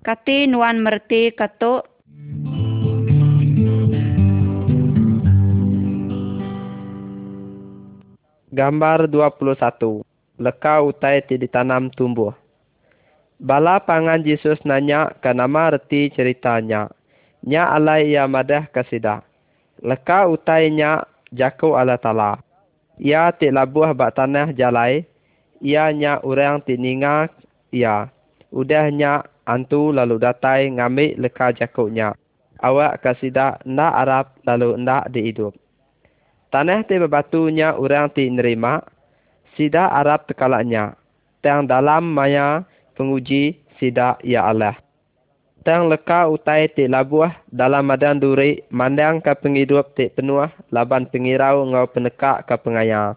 Kati 0.03 0.47
nuan 0.51 0.83
merti 0.83 1.31
katuk. 1.31 1.87
Gambar 8.53 9.09
21. 9.09 10.05
Leka 10.37 10.75
utai 10.85 11.25
ti 11.25 11.41
ditanam 11.41 11.89
tumbuh. 11.89 12.35
Bala 13.41 13.81
pangan 13.81 14.21
Yesus 14.21 14.61
nanya 14.61 15.09
ke 15.19 15.33
reti 15.33 16.13
ceritanya. 16.13 16.91
Nya 17.43 17.73
alai 17.73 18.13
ia 18.13 18.29
madah 18.29 18.69
kasida. 18.69 19.25
Leka 19.81 20.29
utai 20.29 20.69
nya 20.69 21.03
jaku 21.33 21.73
ala 21.73 21.97
tala. 21.97 22.39
Ia 23.01 23.33
ti 23.33 23.49
labuh 23.49 23.91
bak 23.97 24.15
tanah 24.21 24.53
jalai. 24.53 25.03
Ia 25.63 25.95
nya 25.95 26.19
urang 26.27 26.59
ti 26.67 26.75
ninga 26.75 27.31
ia. 27.71 28.11
Udahnya 28.51 29.23
antu 29.47 29.95
lalu 29.95 30.19
datai 30.19 30.67
ngambil 30.67 31.15
leka 31.23 31.55
jakuknya. 31.55 32.11
Awak 32.59 32.99
kasida 32.99 33.63
ndak 33.63 33.93
Arab 33.95 34.25
lalu 34.43 34.75
ndak 34.83 35.07
dihidup. 35.15 35.55
Tanah 36.51 36.85
ti 36.85 37.01
bebatunya 37.01 37.73
orang 37.79 38.13
ti 38.13 38.29
nerima, 38.29 38.83
sida 39.55 39.89
Arab 39.89 40.29
tekalaknya. 40.29 40.93
Tang 41.41 41.65
dalam 41.65 42.13
maya 42.13 42.61
penguji 42.93 43.57
sida 43.79 44.21
ya 44.21 44.45
Allah. 44.45 44.77
Tang 45.63 45.87
leka 45.87 46.27
utai 46.27 46.67
ti 46.69 46.91
labuah 46.91 47.33
dalam 47.47 47.87
madan 47.87 48.19
duri 48.19 48.61
mandang 48.67 49.23
ke 49.23 49.31
penghidup 49.31 49.95
ti 49.95 50.11
penuh 50.11 50.45
laban 50.75 51.07
pengirau 51.07 51.63
ngau 51.71 51.87
penekak 51.87 52.43
ke 52.45 52.55
pengaya. 52.59 53.15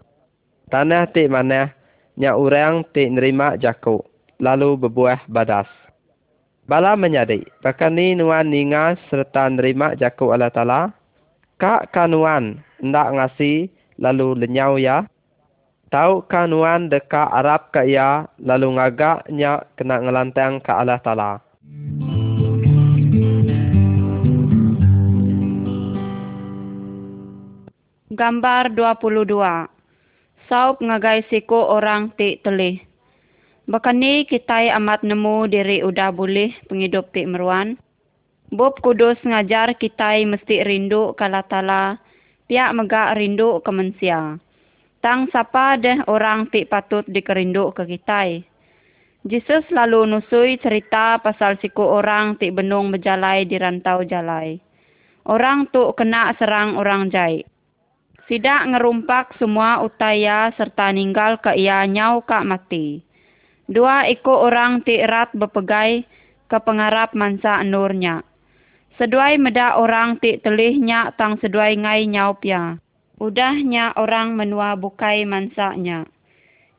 Tanah 0.71 1.07
ti 1.11 1.27
mana 1.29 1.76
nya 2.17 2.33
orang 2.33 2.81
ti 2.97 3.05
nerima 3.05 3.53
jaku 3.61 4.01
lalu 4.41 4.73
berbuah 4.73 5.29
badas. 5.29 5.69
Bala 6.67 6.99
menyadi, 6.99 7.47
bahkan 7.63 7.95
ni 7.95 8.11
nuan 8.11 8.51
ninga 8.51 8.99
serta 9.07 9.47
nerima 9.47 9.95
jaku 9.95 10.35
Allah 10.35 10.51
Ta'ala, 10.51 10.81
kak 11.61 11.95
kanuan 11.95 12.59
ndak 12.83 13.15
ngasi 13.15 13.71
lalu 14.01 14.35
lenyau 14.35 14.75
ya. 14.75 15.07
Tahu 15.87 16.27
kanuan 16.27 16.91
dekat 16.91 17.31
Arab 17.31 17.71
ke 17.71 17.87
ya 17.87 18.27
lalu 18.43 18.75
ngagaknya 18.75 19.63
kena 19.79 20.03
ngelantang 20.03 20.59
ke 20.59 20.71
Allah 20.75 20.99
Ta'ala. 20.99 21.39
Gambar 28.11 28.73
22 28.75 29.76
Saup 30.47 30.79
ngagai 30.79 31.27
siko 31.27 31.75
orang 31.75 32.15
ti 32.15 32.39
telih. 32.39 32.79
Bakani 33.67 34.23
kita 34.23 34.71
amat 34.79 35.03
nemu 35.03 35.51
diri 35.51 35.83
udah 35.83 36.15
boleh 36.15 36.55
penghidup 36.71 37.11
ti 37.11 37.27
meruan. 37.27 37.75
Bob 38.47 38.79
kudus 38.79 39.19
ngajar 39.27 39.75
kita 39.75 40.23
mesti 40.23 40.63
rindu 40.63 41.11
kala 41.19 41.43
tala 41.51 41.99
pihak 42.47 42.71
megak 42.71 43.19
rindu 43.19 43.59
ke 43.59 43.71
manusia. 43.75 44.39
Tang 45.03 45.27
siapa 45.35 45.75
deh 45.83 45.99
orang 46.07 46.47
ti 46.47 46.63
patut 46.63 47.03
dikerindu 47.11 47.75
ke 47.75 47.83
kita. 47.83 48.39
Jesus 49.27 49.67
lalu 49.67 50.07
nusui 50.07 50.55
cerita 50.63 51.19
pasal 51.19 51.59
siku 51.59 51.83
orang 51.83 52.39
ti 52.39 52.55
benung 52.55 52.95
berjalai 52.95 53.43
di 53.43 53.59
rantau 53.59 54.07
jalai. 54.07 54.55
Orang 55.27 55.67
tu 55.75 55.91
kena 55.91 56.31
serang 56.39 56.79
orang 56.79 57.11
jai. 57.11 57.43
Sidak 58.27 58.67
ngerumpak 58.67 59.39
semua 59.39 59.79
utaya 59.79 60.51
serta 60.59 60.91
ninggal 60.91 61.39
ke 61.39 61.55
ia 61.55 61.87
nyau 61.87 62.19
kak 62.27 62.43
mati. 62.43 62.99
Dua 63.71 64.03
iko 64.03 64.43
orang 64.43 64.83
ti 64.83 64.99
erat 64.99 65.31
berpegai 65.31 66.03
ke 66.51 66.57
pengarap 66.59 67.15
mansa 67.15 67.63
nurnya. 67.63 68.27
Seduai 68.99 69.39
meda 69.39 69.79
orang 69.79 70.19
ti 70.19 70.35
telihnya 70.43 71.15
tang 71.15 71.39
seduai 71.39 71.79
ngai 71.79 72.03
nyau 72.11 72.35
pia. 72.35 72.75
Udahnya 73.15 73.95
orang 73.95 74.35
menua 74.35 74.75
bukai 74.75 75.23
mansanya. 75.23 76.03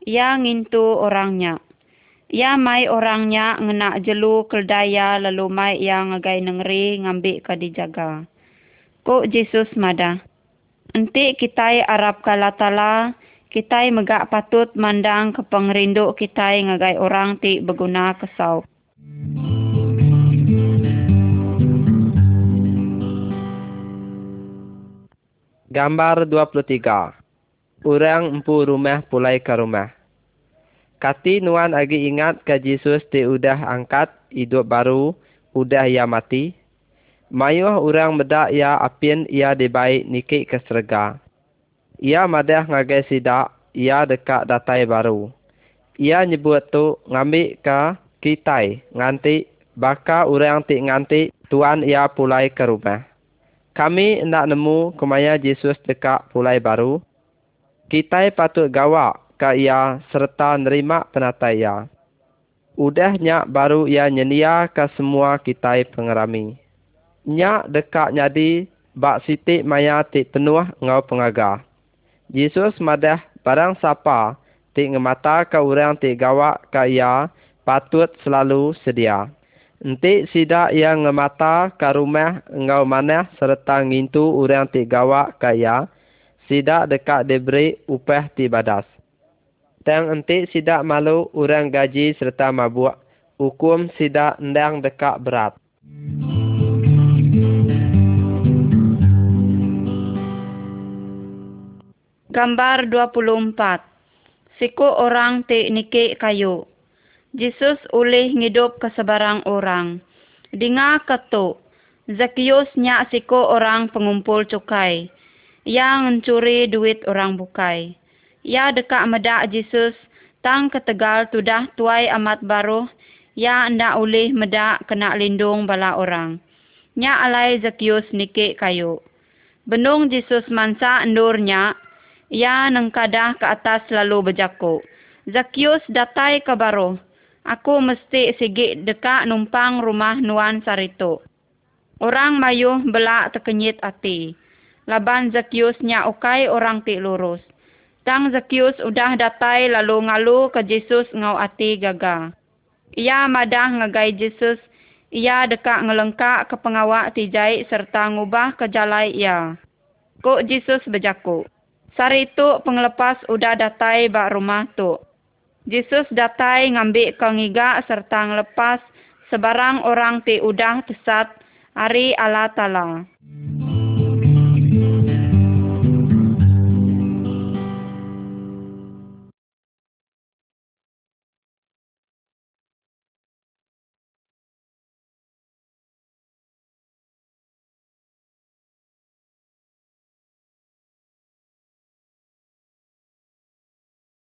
Ia 0.05 0.37
ngintu 0.37 1.01
orangnya. 1.01 1.65
Ia 2.29 2.61
mai 2.61 2.93
orangnya 2.93 3.57
ngena 3.57 3.97
jelu 4.05 4.45
keldaya 4.53 5.17
lalu 5.17 5.49
mai 5.49 5.81
ia 5.81 6.05
ngagai 6.05 6.45
nengri 6.45 7.01
ngambil 7.01 7.41
ke 7.41 7.57
dijaga. 7.57 8.29
Kok 9.09 9.33
Jesus 9.33 9.73
mada. 9.81 10.28
Enti 10.97 11.37
kita 11.37 11.85
Arab 11.85 12.25
kalatala, 12.25 13.13
kita 13.53 13.85
megak 13.93 14.33
patut 14.33 14.73
mandang 14.73 15.37
ke 15.37 15.45
pengerindu 15.45 16.17
kita 16.17 16.57
ngagai 16.57 16.97
orang 16.97 17.37
ti 17.41 17.61
berguna 17.61 18.17
kesau. 18.17 18.65
Gambar 25.69 26.25
23. 26.25 27.85
Orang 27.85 28.41
empu 28.41 28.65
rumah 28.65 29.05
pulai 29.05 29.37
ke 29.45 29.53
rumah. 29.53 29.93
Kati 30.99 31.45
nuan 31.45 31.77
agi 31.77 32.09
ingat 32.09 32.43
ke 32.49 32.57
Jesus 32.59 33.05
ti 33.13 33.29
udah 33.29 33.61
angkat 33.61 34.09
hidup 34.33 34.67
baru, 34.67 35.13
udah 35.53 35.85
ia 35.85 36.09
mati. 36.09 36.57
Mayuh 37.29 37.77
orang 37.85 38.17
medak 38.17 38.57
ia 38.57 38.81
apin 38.81 39.29
ia 39.29 39.53
dibaik 39.53 40.09
nikik 40.09 40.49
ke 40.49 40.59
serga. 40.65 41.21
Ia 42.01 42.25
madah 42.25 42.65
ngagai 42.65 43.05
sidak, 43.05 43.53
ia 43.77 44.09
dekat 44.09 44.49
datai 44.49 44.89
baru. 44.89 45.29
Ia 46.01 46.25
nyebut 46.25 46.73
tu 46.73 46.97
ngambil 47.05 47.61
ke 47.61 47.81
kitai 48.25 48.81
nganti 48.97 49.45
baka 49.77 50.25
orang 50.25 50.65
ti 50.65 50.81
nganti 50.81 51.29
tuan 51.53 51.85
ia 51.85 52.09
pulai 52.09 52.49
ke 52.49 52.65
rumah. 52.65 53.05
Kami 53.77 54.25
nak 54.25 54.49
nemu 54.49 54.97
kemaya 54.97 55.37
Yesus 55.37 55.77
dekat 55.85 56.33
pulai 56.33 56.59
baru. 56.59 56.99
Kita 57.93 58.25
patut 58.33 58.73
gawak 58.73 59.21
ke 59.37 59.69
ia 59.69 60.01
serta 60.11 60.57
nerima 60.59 61.05
penatai 61.13 61.63
ia. 61.63 61.87
Udahnya 62.79 63.43
baru 63.43 63.85
ia 63.91 64.07
nyenia 64.07 64.71
ke 64.71 64.87
semua 64.95 65.39
kita 65.39 65.83
pengerami. 65.91 66.68
Nyak 67.29 67.69
dekat 67.69 68.17
nyadi 68.17 68.65
bak 68.97 69.21
siti 69.29 69.61
maya 69.61 70.01
ti 70.01 70.25
penuh 70.25 70.65
ngau 70.81 71.05
pengaga. 71.05 71.61
Yesus 72.33 72.73
madah 72.81 73.21
barang 73.45 73.77
siapa 73.77 74.41
ti 74.73 74.89
ngemata 74.89 75.45
ke 75.45 75.61
orang 75.61 76.01
ti 76.01 76.17
gawak 76.17 76.65
ke 76.73 76.97
ia 76.97 77.29
patut 77.69 78.09
selalu 78.25 78.73
sedia. 78.81 79.29
Enti 79.79 80.27
sida 80.35 80.75
yang 80.75 81.07
ngemata 81.07 81.71
ke 81.77 81.87
rumah 81.95 82.43
engau 82.51 82.83
manah 82.83 83.31
serta 83.39 83.85
ngintu 83.85 84.25
orang 84.41 84.67
ti 84.67 84.83
gawak 84.83 85.39
kaya, 85.39 85.87
sida 86.51 86.89
dekat 86.89 87.31
diberi 87.31 87.79
upah 87.87 88.27
ti 88.35 88.51
badas. 88.51 88.89
Tang 89.87 90.11
enti 90.11 90.51
sida 90.51 90.83
malu 90.83 91.31
orang 91.31 91.71
gaji 91.71 92.11
serta 92.19 92.51
mabuk, 92.51 92.99
hukum 93.39 93.87
sida 93.95 94.35
endang 94.43 94.83
dekat 94.83 95.23
berat. 95.23 95.55
Gambar 102.39 102.87
24 102.87 103.59
Siku 104.63 104.87
orang 104.87 105.43
ti 105.51 105.75
niki 105.75 106.15
kayu. 106.23 106.71
Jesus 107.35 107.83
ulih 107.91 108.31
ngidup 108.31 108.79
ke 108.79 108.95
sebarang 108.95 109.43
orang. 109.43 109.99
Dengar 110.55 111.03
ketuk, 111.03 111.59
Zakius 112.07 112.71
nyak 112.79 113.11
siko 113.11 113.43
orang 113.43 113.91
pengumpul 113.91 114.47
cukai. 114.47 115.11
Yang 115.67 115.99
mencuri 115.99 116.71
duit 116.71 117.03
orang 117.11 117.35
bukai. 117.35 117.99
Ya 118.47 118.71
dekat 118.71 119.11
medak 119.11 119.51
Jesus, 119.51 119.99
tang 120.39 120.71
ketegal 120.71 121.27
tudah 121.35 121.67
tuai 121.75 122.07
amat 122.23 122.39
baru, 122.47 122.87
ya 123.35 123.67
ndak 123.67 123.99
ulih 123.99 124.31
medak 124.31 124.87
kena 124.87 125.19
lindung 125.19 125.67
bala 125.67 125.99
orang. 125.99 126.39
Nyak 126.95 127.19
alai 127.19 127.59
Zakius 127.59 128.07
niki 128.15 128.55
kayu. 128.55 129.03
Benung 129.67 130.07
Jesus 130.07 130.47
mansa 130.47 131.03
endurnya, 131.03 131.75
ya 132.29 132.69
nengkadah 132.73 133.37
ke 133.41 133.45
atas 133.45 133.85
lalu 133.89 134.33
berjakuk. 134.33 134.85
Zakius 135.29 135.85
datai 135.93 136.41
ke 136.41 136.57
baruh. 136.57 136.97
Aku 137.49 137.81
mesti 137.81 138.37
sigit 138.37 138.85
dekat 138.85 139.25
numpang 139.29 139.81
rumah 139.81 140.21
Nuan 140.21 140.61
Sarito. 140.65 141.25
Orang 142.01 142.41
mayuh 142.41 142.81
belak 142.85 143.33
terkenyit 143.37 143.81
hati. 143.81 144.37
Laban 144.89 145.33
Zakius 145.33 145.77
nya 145.85 146.09
ukai 146.09 146.49
orang 146.49 146.81
ti 146.85 146.97
lurus. 146.97 147.41
Tang 148.09 148.33
Zakius 148.33 148.77
udah 148.81 149.21
datai 149.21 149.69
lalu 149.69 150.09
ngalu 150.09 150.49
ke 150.49 150.65
Jesus 150.65 151.09
ngau 151.13 151.37
hati 151.37 151.77
gaga. 151.77 152.33
Ia 152.97 153.29
madah 153.29 153.85
ngagai 153.85 154.17
Jesus. 154.17 154.57
Ia 155.13 155.45
dekat 155.49 155.85
ngelengkak 155.85 156.49
ke 156.53 156.57
pengawak 156.61 157.13
tijai 157.17 157.65
serta 157.69 158.13
ngubah 158.13 158.57
ke 158.57 158.69
jalai 158.69 159.13
ia. 159.13 159.57
Kok 160.21 160.45
Jesus 160.49 160.85
berjaku. 161.99 162.07
Sarito 162.39 162.63
penglepas 162.63 163.19
udah 163.29 163.59
datai 163.59 164.07
bak 164.09 164.31
rumah 164.31 164.67
tu. 164.79 164.99
Jesus 165.69 166.07
datai 166.15 166.71
ngambil 166.73 167.19
kengiga 167.19 167.83
serta 167.85 168.25
ngelepas 168.25 168.81
sebarang 169.29 169.85
orang 169.85 170.25
ti 170.25 170.41
udah 170.41 170.81
tesat 170.87 171.29
hari 171.77 172.17
Allah 172.17 172.49
Ta'ala. 172.57 173.05